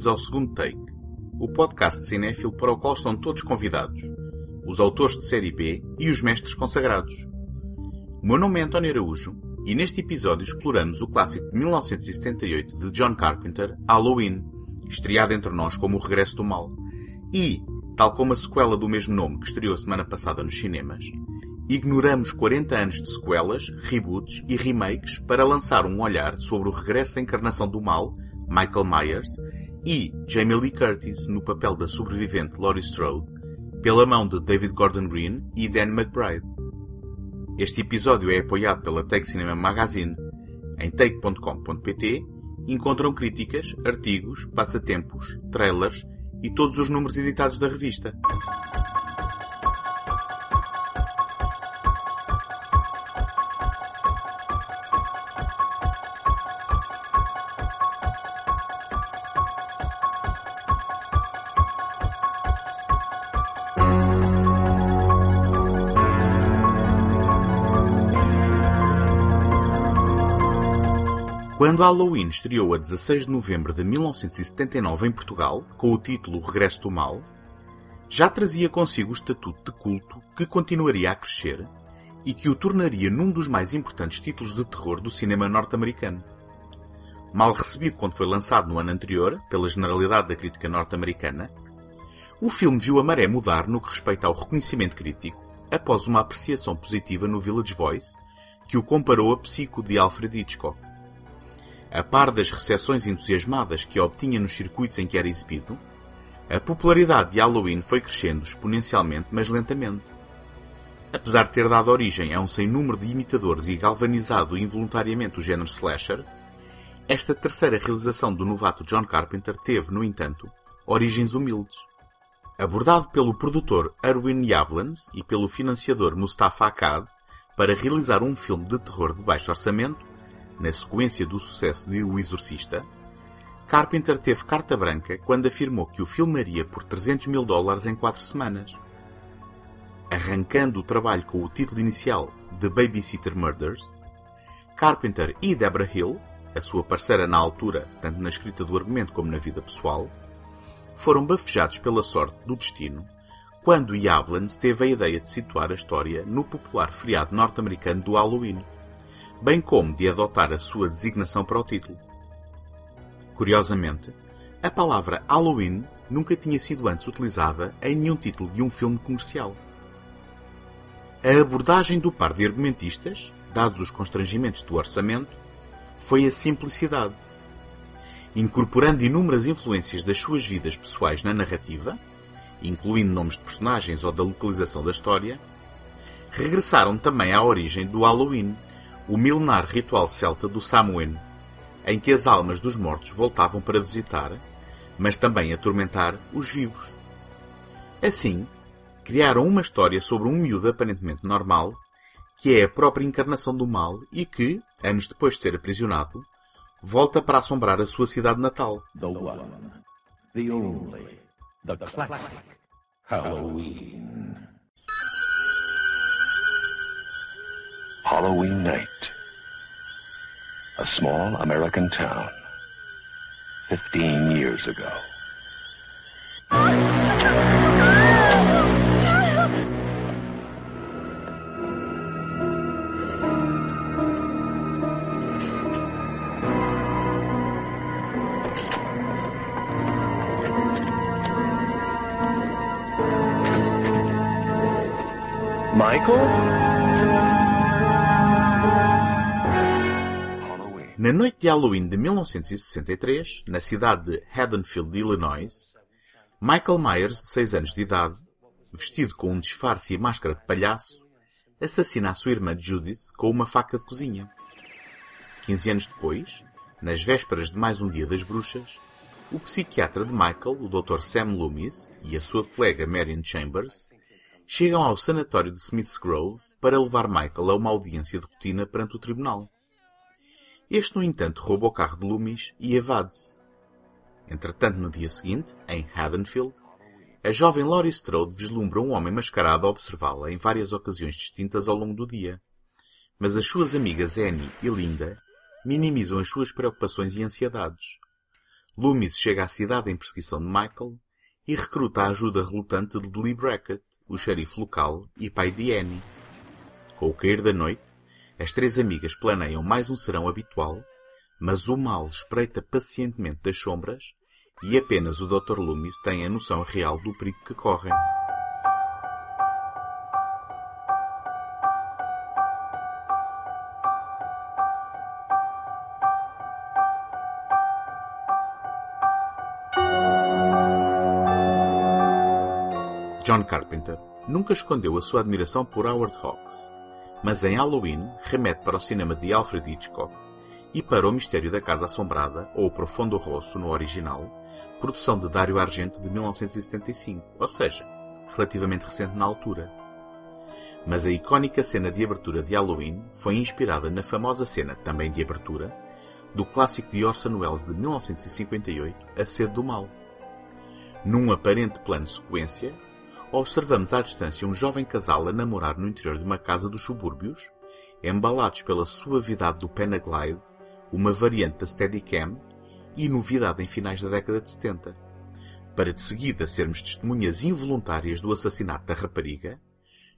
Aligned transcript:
Bem-vindos 0.00 0.06
ao 0.06 0.16
segundo 0.16 0.54
take, 0.54 0.78
o 1.38 1.46
podcast 1.46 2.06
cinéfilo 2.06 2.50
para 2.56 2.72
o 2.72 2.78
qual 2.78 2.94
estão 2.94 3.14
todos 3.14 3.42
convidados, 3.42 4.00
os 4.66 4.80
autores 4.80 5.14
de 5.14 5.28
série 5.28 5.52
B 5.52 5.82
e 5.98 6.08
os 6.08 6.22
mestres 6.22 6.54
consagrados. 6.54 7.12
O 8.22 8.26
meu 8.26 8.38
nome 8.38 8.60
é 8.60 8.62
António 8.62 8.90
Araújo 8.90 9.36
e 9.66 9.74
neste 9.74 10.00
episódio 10.00 10.44
exploramos 10.44 11.02
o 11.02 11.06
clássico 11.06 11.50
de 11.50 11.58
1978 11.58 12.78
de 12.78 12.90
John 12.92 13.14
Carpenter, 13.14 13.76
Halloween, 13.86 14.42
estreado 14.88 15.34
entre 15.34 15.52
nós 15.52 15.76
como 15.76 15.98
O 15.98 16.00
Regresso 16.00 16.36
do 16.36 16.44
Mal, 16.44 16.70
e, 17.34 17.60
tal 17.94 18.14
como 18.14 18.32
a 18.32 18.36
sequela 18.36 18.78
do 18.78 18.88
mesmo 18.88 19.14
nome 19.14 19.38
que 19.38 19.48
estreou 19.48 19.76
semana 19.76 20.06
passada 20.06 20.42
nos 20.42 20.58
cinemas, 20.58 21.04
ignoramos 21.68 22.32
40 22.32 22.74
anos 22.74 23.02
de 23.02 23.10
sequelas, 23.10 23.68
reboots 23.82 24.42
e 24.48 24.56
remakes 24.56 25.18
para 25.18 25.44
lançar 25.44 25.84
um 25.84 26.00
olhar 26.00 26.38
sobre 26.38 26.70
o 26.70 26.72
regresso 26.72 27.16
da 27.16 27.20
encarnação 27.20 27.68
do 27.68 27.82
mal, 27.82 28.14
Michael 28.48 28.84
Myers, 28.84 29.28
e 29.84 30.12
Jamie 30.28 30.56
Lee 30.56 30.70
Curtis 30.70 31.28
no 31.28 31.40
papel 31.40 31.76
da 31.76 31.88
sobrevivente 31.88 32.60
Laurie 32.60 32.82
Strode, 32.82 33.26
pela 33.82 34.06
mão 34.06 34.26
de 34.26 34.40
David 34.40 34.72
Gordon 34.72 35.08
Green 35.08 35.42
e 35.56 35.68
Dan 35.68 35.88
McBride. 35.88 36.46
Este 37.58 37.82
episódio 37.82 38.30
é 38.30 38.38
apoiado 38.38 38.82
pela 38.82 39.04
Take 39.04 39.26
Cinema 39.26 39.54
Magazine. 39.54 40.14
Em 40.78 40.90
take.com.pt 40.90 42.24
encontram 42.66 43.12
críticas, 43.12 43.74
artigos, 43.84 44.46
passatempos, 44.54 45.38
trailers 45.50 46.06
e 46.42 46.50
todos 46.50 46.78
os 46.78 46.88
números 46.88 47.16
editados 47.16 47.58
da 47.58 47.68
revista. 47.68 48.14
Quando 71.60 71.82
Halloween 71.82 72.28
estreou 72.28 72.72
a 72.72 72.78
16 72.78 73.26
de 73.26 73.30
novembro 73.30 73.74
de 73.74 73.84
1979 73.84 75.06
em 75.06 75.12
Portugal, 75.12 75.62
com 75.76 75.92
o 75.92 75.98
título 75.98 76.40
Regresso 76.40 76.80
do 76.80 76.90
Mal, 76.90 77.20
já 78.08 78.30
trazia 78.30 78.66
consigo 78.66 79.10
o 79.10 79.12
estatuto 79.12 79.70
de 79.70 79.78
culto 79.78 80.22
que 80.34 80.46
continuaria 80.46 81.10
a 81.10 81.14
crescer 81.14 81.68
e 82.24 82.32
que 82.32 82.48
o 82.48 82.54
tornaria 82.54 83.10
num 83.10 83.30
dos 83.30 83.46
mais 83.46 83.74
importantes 83.74 84.20
títulos 84.20 84.54
de 84.54 84.64
terror 84.64 85.02
do 85.02 85.10
cinema 85.10 85.50
norte-americano. 85.50 86.24
Mal 87.30 87.52
recebido 87.52 87.98
quando 87.98 88.14
foi 88.14 88.26
lançado 88.26 88.66
no 88.66 88.78
ano 88.78 88.92
anterior, 88.92 89.38
pela 89.50 89.68
generalidade 89.68 90.28
da 90.28 90.36
crítica 90.36 90.66
norte-americana, 90.66 91.50
o 92.40 92.48
filme 92.48 92.78
viu 92.78 92.98
a 92.98 93.04
maré 93.04 93.28
mudar 93.28 93.68
no 93.68 93.82
que 93.82 93.90
respeita 93.90 94.26
ao 94.26 94.32
reconhecimento 94.32 94.96
crítico 94.96 95.38
após 95.70 96.06
uma 96.06 96.20
apreciação 96.20 96.74
positiva 96.74 97.28
no 97.28 97.38
Village 97.38 97.74
Voice, 97.74 98.16
que 98.66 98.78
o 98.78 98.82
comparou 98.82 99.30
a 99.30 99.36
Psico 99.36 99.82
de 99.82 99.98
Alfred 99.98 100.38
Hitchcock. 100.38 100.89
A 101.92 102.02
par 102.02 102.30
das 102.30 102.50
recepções 102.50 103.06
entusiasmadas 103.06 103.84
que 103.84 103.98
obtinha 103.98 104.38
nos 104.38 104.52
circuitos 104.52 104.98
em 104.98 105.06
que 105.06 105.18
era 105.18 105.28
exibido, 105.28 105.78
a 106.48 106.60
popularidade 106.60 107.32
de 107.32 107.40
Halloween 107.40 107.82
foi 107.82 108.00
crescendo 108.00 108.44
exponencialmente, 108.44 109.28
mas 109.30 109.48
lentamente. 109.48 110.12
Apesar 111.12 111.44
de 111.44 111.52
ter 111.52 111.68
dado 111.68 111.90
origem 111.90 112.32
a 112.32 112.40
um 112.40 112.46
sem 112.46 112.68
número 112.68 112.96
de 112.96 113.06
imitadores 113.06 113.66
e 113.66 113.76
galvanizado 113.76 114.56
involuntariamente 114.56 115.40
o 115.40 115.42
género 115.42 115.68
slasher, 115.68 116.24
esta 117.08 117.34
terceira 117.34 117.78
realização 117.78 118.32
do 118.32 118.44
novato 118.44 118.84
John 118.84 119.04
Carpenter 119.04 119.56
teve, 119.56 119.90
no 119.90 120.04
entanto, 120.04 120.48
origens 120.86 121.34
humildes. 121.34 121.76
Abordado 122.56 123.08
pelo 123.10 123.36
produtor 123.36 123.94
Erwin 124.04 124.44
Yablans 124.44 125.10
e 125.12 125.24
pelo 125.24 125.48
financiador 125.48 126.14
Mustafa 126.16 126.66
Akkad 126.66 127.08
para 127.56 127.74
realizar 127.74 128.22
um 128.22 128.36
filme 128.36 128.64
de 128.64 128.78
terror 128.78 129.14
de 129.14 129.22
baixo 129.22 129.50
orçamento, 129.50 130.06
na 130.60 130.72
sequência 130.72 131.26
do 131.26 131.40
sucesso 131.40 131.88
de 131.88 132.04
O 132.04 132.18
Exorcista, 132.18 132.84
Carpenter 133.66 134.18
teve 134.18 134.44
carta 134.44 134.76
branca 134.76 135.18
quando 135.18 135.48
afirmou 135.48 135.86
que 135.86 136.02
o 136.02 136.06
filmaria 136.06 136.64
por 136.64 136.84
300 136.84 137.26
mil 137.28 137.44
dólares 137.44 137.86
em 137.86 137.94
quatro 137.94 138.22
semanas. 138.22 138.78
Arrancando 140.10 140.80
o 140.80 140.82
trabalho 140.82 141.24
com 141.24 141.42
o 141.42 141.48
título 141.48 141.80
inicial 141.80 142.32
The 142.60 142.68
Babysitter 142.68 143.36
Murders, 143.36 143.90
Carpenter 144.76 145.34
e 145.40 145.54
Deborah 145.54 145.90
Hill, 145.92 146.20
a 146.54 146.60
sua 146.60 146.84
parceira 146.84 147.26
na 147.26 147.36
altura, 147.36 147.88
tanto 148.02 148.20
na 148.20 148.28
escrita 148.28 148.64
do 148.64 148.76
argumento 148.76 149.12
como 149.12 149.30
na 149.30 149.38
vida 149.38 149.62
pessoal, 149.62 150.10
foram 150.94 151.24
bafejados 151.24 151.78
pela 151.78 152.02
sorte 152.02 152.36
do 152.44 152.56
destino 152.56 153.06
quando 153.62 153.94
Yablans 153.94 154.56
teve 154.56 154.84
a 154.84 154.88
ideia 154.88 155.20
de 155.20 155.30
situar 155.30 155.70
a 155.70 155.74
história 155.74 156.24
no 156.26 156.42
popular 156.42 156.92
feriado 156.92 157.34
norte-americano 157.34 158.02
do 158.02 158.14
Halloween 158.14 158.64
bem 159.42 159.60
como 159.60 159.94
de 159.94 160.08
adotar 160.08 160.52
a 160.52 160.58
sua 160.58 160.88
designação 160.88 161.44
para 161.44 161.58
o 161.58 161.64
título. 161.64 161.98
Curiosamente, 163.34 164.12
a 164.62 164.70
palavra 164.70 165.22
Halloween 165.28 165.84
nunca 166.10 166.36
tinha 166.36 166.58
sido 166.60 166.88
antes 166.88 167.06
utilizada 167.06 167.74
em 167.80 167.94
nenhum 167.94 168.16
título 168.16 168.50
de 168.50 168.62
um 168.62 168.68
filme 168.68 168.98
comercial. 168.98 169.56
A 171.22 171.40
abordagem 171.40 171.98
do 171.98 172.12
par 172.12 172.32
de 172.32 172.44
argumentistas, 172.44 173.32
dados 173.54 173.80
os 173.80 173.90
constrangimentos 173.90 174.62
do 174.62 174.76
orçamento, 174.76 175.36
foi 175.98 176.26
a 176.26 176.30
simplicidade. 176.30 177.14
Incorporando 178.34 179.02
inúmeras 179.02 179.46
influências 179.46 180.02
das 180.02 180.18
suas 180.18 180.46
vidas 180.46 180.76
pessoais 180.76 181.22
na 181.22 181.32
narrativa, 181.32 181.98
incluindo 182.62 183.12
nomes 183.12 183.34
de 183.34 183.40
personagens 183.40 184.04
ou 184.04 184.12
da 184.12 184.22
localização 184.22 184.82
da 184.82 184.90
história, 184.90 185.38
regressaram 186.30 186.96
também 186.96 187.32
à 187.32 187.42
origem 187.42 187.86
do 187.86 188.02
Halloween, 188.02 188.54
o 189.10 189.18
milenar 189.18 189.66
ritual 189.66 190.08
celta 190.08 190.46
do 190.46 190.60
Samhain, 190.60 191.18
em 191.84 191.98
que 191.98 192.12
as 192.12 192.28
almas 192.28 192.60
dos 192.60 192.76
mortos 192.76 193.10
voltavam 193.10 193.60
para 193.60 193.80
visitar, 193.80 194.30
mas 194.96 195.16
também 195.16 195.52
atormentar 195.52 196.14
os 196.32 196.48
vivos. 196.48 196.94
Assim, 198.00 198.46
criaram 199.04 199.44
uma 199.48 199.62
história 199.62 200.00
sobre 200.00 200.28
um 200.28 200.32
miúdo 200.32 200.68
aparentemente 200.68 201.26
normal, 201.26 201.74
que 202.38 202.56
é 202.56 202.62
a 202.62 202.68
própria 202.68 203.04
encarnação 203.04 203.54
do 203.54 203.66
mal 203.66 203.98
e 204.12 204.24
que, 204.24 204.62
anos 204.80 205.08
depois 205.08 205.34
de 205.34 205.42
ser 205.42 205.56
aprisionado, 205.56 206.22
volta 206.80 207.20
para 207.20 207.38
assombrar 207.38 207.80
a 207.80 207.86
sua 207.86 208.06
cidade 208.06 208.40
natal. 208.40 208.80
The 208.98 209.06
one, 209.06 209.72
the 210.34 210.52
only, 210.52 211.18
the 211.66 211.76
classic 211.76 212.44
Halloween. 213.02 214.49
Halloween 218.10 218.64
night. 218.64 219.12
A 220.78 220.84
small 220.84 221.36
American 221.36 221.88
town. 221.90 222.28
Fifteen 223.68 224.32
years 224.32 224.66
ago. 224.66 224.90
Michael? 245.76 246.49
Na 251.02 251.14
noite 251.14 251.38
de 251.40 251.48
Halloween 251.48 251.88
de 251.88 251.96
1963, 251.96 253.44
na 253.48 253.58
cidade 253.58 254.04
de 254.04 254.22
Haddonfield, 254.34 254.98
Illinois, 254.98 255.66
Michael 256.38 256.78
Myers, 256.78 257.22
de 257.22 257.30
6 257.30 257.54
anos 257.54 257.72
de 257.72 257.80
idade, 257.80 258.18
vestido 258.70 259.16
com 259.16 259.32
um 259.32 259.40
disfarce 259.40 259.94
e 259.94 259.98
máscara 259.98 260.34
de 260.34 260.44
palhaço, 260.44 261.02
assassina 261.58 262.10
a 262.10 262.14
sua 262.14 262.32
irmã 262.32 262.54
Judith 262.54 263.00
com 263.16 263.30
uma 263.30 263.46
faca 263.46 263.78
de 263.78 263.84
cozinha. 263.86 264.30
15 265.46 265.70
anos 265.70 265.86
depois, 265.86 266.44
nas 266.82 267.02
vésperas 267.02 267.48
de 267.48 267.56
mais 267.56 267.80
um 267.80 267.88
dia 267.88 268.06
das 268.06 268.22
bruxas, 268.22 268.78
o 269.32 269.40
psiquiatra 269.40 270.04
de 270.04 270.12
Michael, 270.12 270.60
o 270.60 270.68
Dr. 270.68 271.00
Sam 271.00 271.32
Loomis, 271.32 271.90
e 272.04 272.14
a 272.14 272.20
sua 272.20 272.44
colega 272.44 272.86
Marion 272.86 273.22
Chambers, 273.24 273.88
chegam 274.46 274.82
ao 274.82 274.98
sanatório 274.98 275.50
de 275.50 275.62
Smith's 275.62 275.96
Grove 275.96 276.42
para 276.60 276.78
levar 276.78 277.08
Michael 277.08 277.52
a 277.52 277.56
uma 277.56 277.70
audiência 277.70 278.20
de 278.20 278.26
rotina 278.26 278.66
perante 278.66 278.96
o 278.96 279.00
tribunal. 279.00 279.50
Este, 280.70 280.94
no 280.94 281.02
entanto, 281.02 281.42
rouba 281.42 281.66
o 281.66 281.72
carro 281.72 281.98
de 281.98 282.06
Loomis 282.06 282.54
e 282.60 282.76
evade-se. 282.76 283.40
Entretanto, 284.28 284.78
no 284.78 284.88
dia 284.88 285.08
seguinte, 285.08 285.56
em 285.66 285.84
Haddonfield, 285.92 286.54
a 287.24 287.32
jovem 287.32 287.64
Laurie 287.64 287.90
Strode 287.90 288.34
vislumbra 288.34 288.80
um 288.80 288.92
homem 288.92 289.12
mascarado 289.12 289.66
a 289.66 289.70
observá-la 289.70 290.30
em 290.30 290.38
várias 290.38 290.72
ocasiões 290.72 291.16
distintas 291.16 291.66
ao 291.66 291.76
longo 291.76 291.94
do 291.94 292.06
dia. 292.06 292.40
Mas 293.18 293.36
as 293.36 293.46
suas 293.46 293.74
amigas 293.74 294.16
Annie 294.16 294.52
e 294.62 294.68
Linda 294.68 295.20
minimizam 295.66 296.20
as 296.20 296.28
suas 296.28 296.52
preocupações 296.52 297.16
e 297.16 297.22
ansiedades. 297.24 297.98
Loomis 298.78 299.16
chega 299.18 299.44
à 299.44 299.48
cidade 299.48 299.90
em 299.90 299.96
perseguição 299.96 300.38
de 300.38 300.46
Michael 300.46 300.96
e 301.48 301.56
recruta 301.56 302.02
a 302.02 302.08
ajuda 302.10 302.46
relutante 302.46 302.96
de 302.96 303.20
Lee 303.20 303.34
Brackett, 303.34 303.82
o 304.08 304.16
xerife 304.16 304.58
local 304.60 305.06
e 305.18 305.28
pai 305.28 305.50
de 305.50 305.72
Annie. 305.74 306.02
Com 306.96 307.08
o 307.08 307.14
cair 307.14 307.42
da 307.42 307.52
noite, 307.52 307.92
as 308.40 308.52
três 308.52 308.78
amigas 308.78 309.14
planeiam 309.14 309.62
mais 309.62 309.90
um 309.90 309.96
serão 309.96 310.26
habitual, 310.26 310.82
mas 311.38 311.68
o 311.68 311.76
mal 311.76 312.06
espreita 312.06 312.62
pacientemente 312.62 313.38
das 313.42 313.58
sombras 313.58 314.14
e 314.62 314.78
apenas 314.78 315.20
o 315.20 315.26
Dr. 315.26 315.58
Loomis 315.58 316.00
tem 316.02 316.24
a 316.24 316.28
noção 316.30 316.62
real 316.62 316.98
do 317.02 317.12
perigo 317.18 317.36
que 317.46 317.52
correm. 317.52 317.92
John 333.22 333.44
Carpenter 333.44 333.98
nunca 334.26 334.54
escondeu 334.54 334.96
a 334.96 335.02
sua 335.02 335.20
admiração 335.20 335.62
por 335.62 335.86
Howard 335.86 336.16
Hawks, 336.22 336.70
mas 337.22 337.44
em 337.44 337.56
Halloween 337.56 338.08
remete 338.22 338.62
para 338.62 338.76
o 338.76 338.80
cinema 338.80 339.14
de 339.14 339.32
Alfred 339.32 339.70
Hitchcock 339.70 340.14
e 340.72 340.82
para 340.82 341.08
O 341.08 341.12
Mistério 341.12 341.50
da 341.50 341.60
Casa 341.60 341.86
Assombrada, 341.86 342.48
ou 342.54 342.70
Profundo 342.70 343.16
Rosso 343.16 343.58
no 343.58 343.68
original, 343.68 344.24
produção 344.80 345.18
de 345.18 345.28
Dario 345.28 345.58
Argento 345.58 346.00
de 346.00 346.08
1975, 346.08 347.22
ou 347.38 347.48
seja, 347.48 347.84
relativamente 348.28 348.84
recente 348.84 349.16
na 349.16 349.24
altura. 349.24 349.70
Mas 350.86 351.04
a 351.04 351.10
icónica 351.10 351.62
cena 351.62 351.90
de 351.90 352.02
abertura 352.02 352.42
de 352.42 352.54
Halloween 352.54 353.04
foi 353.14 353.36
inspirada 353.36 353.90
na 353.90 354.02
famosa 354.02 354.46
cena, 354.46 354.74
também 354.76 355.10
de 355.10 355.22
abertura, 355.22 355.76
do 356.34 356.44
clássico 356.44 356.90
de 356.90 357.04
Orson 357.04 357.36
Welles 357.36 357.66
de 357.66 357.74
1958, 357.74 358.96
A 359.16 359.24
Sede 359.24 359.52
do 359.52 359.64
Mal. 359.64 359.86
Num 361.04 361.30
aparente 361.32 361.80
plano 361.80 362.06
sequência, 362.06 362.72
observamos 363.32 363.92
à 363.92 364.02
distância 364.02 364.46
um 364.46 364.54
jovem 364.54 364.84
casal 364.84 365.28
a 365.28 365.32
namorar 365.32 365.78
no 365.78 365.86
interior 365.86 366.18
de 366.18 366.24
uma 366.24 366.38
casa 366.38 366.68
dos 366.68 366.82
subúrbios, 366.82 367.40
embalados 368.02 368.62
pela 368.62 368.84
suavidade 368.84 369.60
do 369.60 369.68
Panaglide, 369.68 370.40
uma 370.92 371.12
variante 371.12 371.58
da 371.58 371.66
Steadicam 371.66 372.40
e 372.96 373.08
novidade 373.08 373.62
em 373.62 373.68
finais 373.68 374.02
da 374.02 374.10
década 374.10 374.40
de 374.40 374.50
70. 374.50 374.96
Para 375.76 375.92
de 375.92 376.02
seguida 376.02 376.46
sermos 376.48 376.82
testemunhas 376.82 377.44
involuntárias 377.44 378.20
do 378.20 378.32
assassinato 378.32 378.86
da 378.86 378.94
rapariga, 378.94 379.60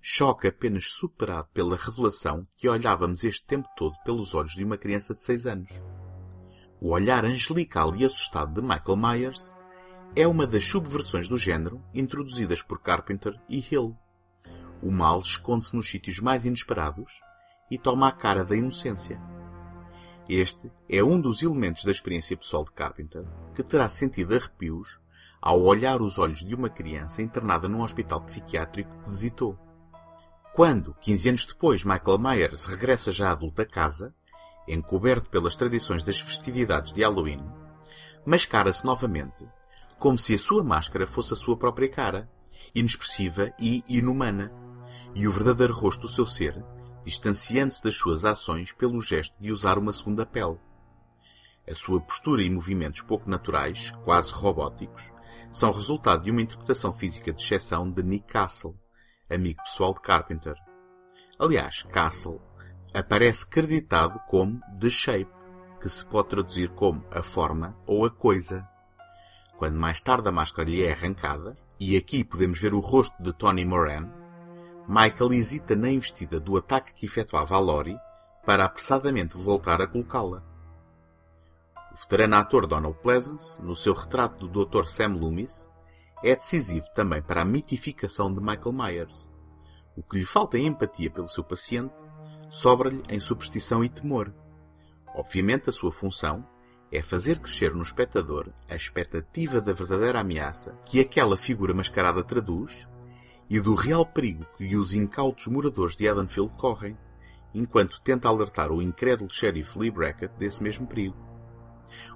choque 0.00 0.48
apenas 0.48 0.90
superado 0.90 1.48
pela 1.52 1.76
revelação 1.76 2.46
que 2.56 2.68
olhávamos 2.68 3.24
este 3.24 3.44
tempo 3.44 3.68
todo 3.76 3.94
pelos 4.04 4.34
olhos 4.34 4.52
de 4.52 4.64
uma 4.64 4.78
criança 4.78 5.14
de 5.14 5.22
seis 5.22 5.46
anos. 5.46 5.70
O 6.80 6.90
olhar 6.90 7.24
angelical 7.24 7.94
e 7.94 8.04
assustado 8.04 8.54
de 8.54 8.62
Michael 8.62 8.96
Myers 8.96 9.54
é 10.14 10.28
uma 10.28 10.46
das 10.46 10.64
subversões 10.64 11.26
do 11.26 11.38
género 11.38 11.82
introduzidas 11.94 12.60
por 12.60 12.80
Carpenter 12.80 13.34
e 13.48 13.58
Hill. 13.58 13.96
O 14.82 14.90
mal 14.90 15.20
esconde-se 15.20 15.74
nos 15.74 15.88
sítios 15.88 16.18
mais 16.18 16.44
inesperados 16.44 17.20
e 17.70 17.78
toma 17.78 18.08
a 18.08 18.12
cara 18.12 18.44
da 18.44 18.54
inocência. 18.54 19.18
Este 20.28 20.70
é 20.86 21.02
um 21.02 21.18
dos 21.18 21.42
elementos 21.42 21.84
da 21.84 21.90
experiência 21.90 22.36
pessoal 22.36 22.62
de 22.62 22.72
Carpenter 22.72 23.24
que 23.54 23.62
terá 23.62 23.88
sentido 23.88 24.34
arrepios 24.34 25.00
ao 25.40 25.62
olhar 25.62 26.02
os 26.02 26.18
olhos 26.18 26.44
de 26.44 26.54
uma 26.54 26.68
criança 26.68 27.22
internada 27.22 27.66
num 27.66 27.80
hospital 27.80 28.20
psiquiátrico 28.20 28.94
que 29.02 29.08
visitou. 29.08 29.58
Quando, 30.54 30.94
15 31.00 31.28
anos 31.30 31.46
depois, 31.46 31.84
Michael 31.84 32.18
Myers 32.18 32.66
regressa 32.66 33.10
já 33.10 33.32
adulto 33.32 33.62
a 33.62 33.66
casa, 33.66 34.14
encoberto 34.68 35.30
pelas 35.30 35.56
tradições 35.56 36.02
das 36.02 36.20
festividades 36.20 36.92
de 36.92 37.02
Halloween, 37.02 37.42
mascara-se 38.26 38.84
novamente 38.84 39.48
como 40.02 40.18
se 40.18 40.34
a 40.34 40.38
sua 40.38 40.64
máscara 40.64 41.06
fosse 41.06 41.32
a 41.32 41.36
sua 41.36 41.56
própria 41.56 41.88
cara, 41.88 42.28
inexpressiva 42.74 43.52
e 43.56 43.84
inumana, 43.88 44.52
e 45.14 45.28
o 45.28 45.30
verdadeiro 45.30 45.72
rosto 45.72 46.08
do 46.08 46.08
seu 46.08 46.26
ser, 46.26 46.60
distanciando-se 47.04 47.84
das 47.84 47.94
suas 47.94 48.24
ações 48.24 48.72
pelo 48.72 49.00
gesto 49.00 49.32
de 49.38 49.52
usar 49.52 49.78
uma 49.78 49.92
segunda 49.92 50.26
pele. 50.26 50.58
A 51.70 51.72
sua 51.72 52.00
postura 52.00 52.42
e 52.42 52.50
movimentos 52.50 53.00
pouco 53.02 53.30
naturais, 53.30 53.92
quase 54.04 54.32
robóticos, 54.32 55.08
são 55.52 55.70
resultado 55.70 56.24
de 56.24 56.32
uma 56.32 56.42
interpretação 56.42 56.92
física 56.92 57.32
de 57.32 57.40
exceção 57.40 57.88
de 57.88 58.02
Nick 58.02 58.26
Castle, 58.26 58.74
amigo 59.30 59.62
pessoal 59.62 59.94
de 59.94 60.00
Carpenter. 60.00 60.56
Aliás, 61.38 61.84
Castle 61.84 62.40
aparece 62.92 63.46
creditado 63.46 64.18
como 64.26 64.58
The 64.80 64.90
Shape, 64.90 65.30
que 65.80 65.88
se 65.88 66.04
pode 66.04 66.30
traduzir 66.30 66.70
como 66.70 67.06
a 67.08 67.22
forma 67.22 67.76
ou 67.86 68.04
a 68.04 68.10
coisa. 68.10 68.71
Quando 69.62 69.78
mais 69.78 70.00
tarde 70.00 70.28
a 70.28 70.32
máscara 70.32 70.68
lhe 70.68 70.82
é 70.82 70.90
arrancada, 70.90 71.56
e 71.78 71.96
aqui 71.96 72.24
podemos 72.24 72.58
ver 72.58 72.74
o 72.74 72.80
rosto 72.80 73.22
de 73.22 73.32
Tony 73.32 73.64
Moran, 73.64 74.10
Michael 74.88 75.34
hesita 75.34 75.76
na 75.76 75.88
investida 75.88 76.40
do 76.40 76.56
ataque 76.56 76.92
que 76.92 77.06
efetuava 77.06 77.54
a 77.54 77.60
Lori 77.60 77.96
para 78.44 78.64
apressadamente 78.64 79.36
voltar 79.36 79.80
a 79.80 79.86
colocá-la. 79.86 80.42
O 81.92 81.96
veterano 81.96 82.34
ator 82.34 82.66
Donald 82.66 82.98
Pleasance, 83.04 83.62
no 83.62 83.76
seu 83.76 83.94
retrato 83.94 84.48
do 84.48 84.66
Dr. 84.66 84.86
Sam 84.86 85.14
Loomis, 85.14 85.68
é 86.24 86.34
decisivo 86.34 86.86
também 86.92 87.22
para 87.22 87.42
a 87.42 87.44
mitificação 87.44 88.34
de 88.34 88.40
Michael 88.40 88.72
Myers. 88.72 89.30
O 89.96 90.02
que 90.02 90.18
lhe 90.18 90.24
falta 90.24 90.58
em 90.58 90.66
empatia 90.66 91.08
pelo 91.08 91.28
seu 91.28 91.44
paciente 91.44 91.94
sobra-lhe 92.50 93.00
em 93.08 93.20
superstição 93.20 93.84
e 93.84 93.88
temor. 93.88 94.34
Obviamente 95.14 95.70
a 95.70 95.72
sua 95.72 95.92
função 95.92 96.44
é 96.92 97.00
fazer 97.00 97.38
crescer 97.38 97.74
no 97.74 97.82
espectador 97.82 98.50
a 98.68 98.76
expectativa 98.76 99.60
da 99.60 99.72
verdadeira 99.72 100.20
ameaça 100.20 100.78
que 100.84 101.00
aquela 101.00 101.38
figura 101.38 101.72
mascarada 101.72 102.22
traduz 102.22 102.86
e 103.48 103.58
do 103.58 103.74
real 103.74 104.04
perigo 104.04 104.46
que 104.58 104.76
os 104.76 104.92
incautos 104.92 105.46
moradores 105.46 105.96
de 105.96 106.06
Haddonfield 106.06 106.52
correm, 106.54 106.96
enquanto 107.54 108.00
tenta 108.00 108.28
alertar 108.28 108.70
o 108.70 108.82
incrédulo 108.82 109.32
xerife 109.32 109.78
Lee 109.78 109.90
Brackett 109.90 110.34
desse 110.38 110.62
mesmo 110.62 110.86
perigo. 110.86 111.16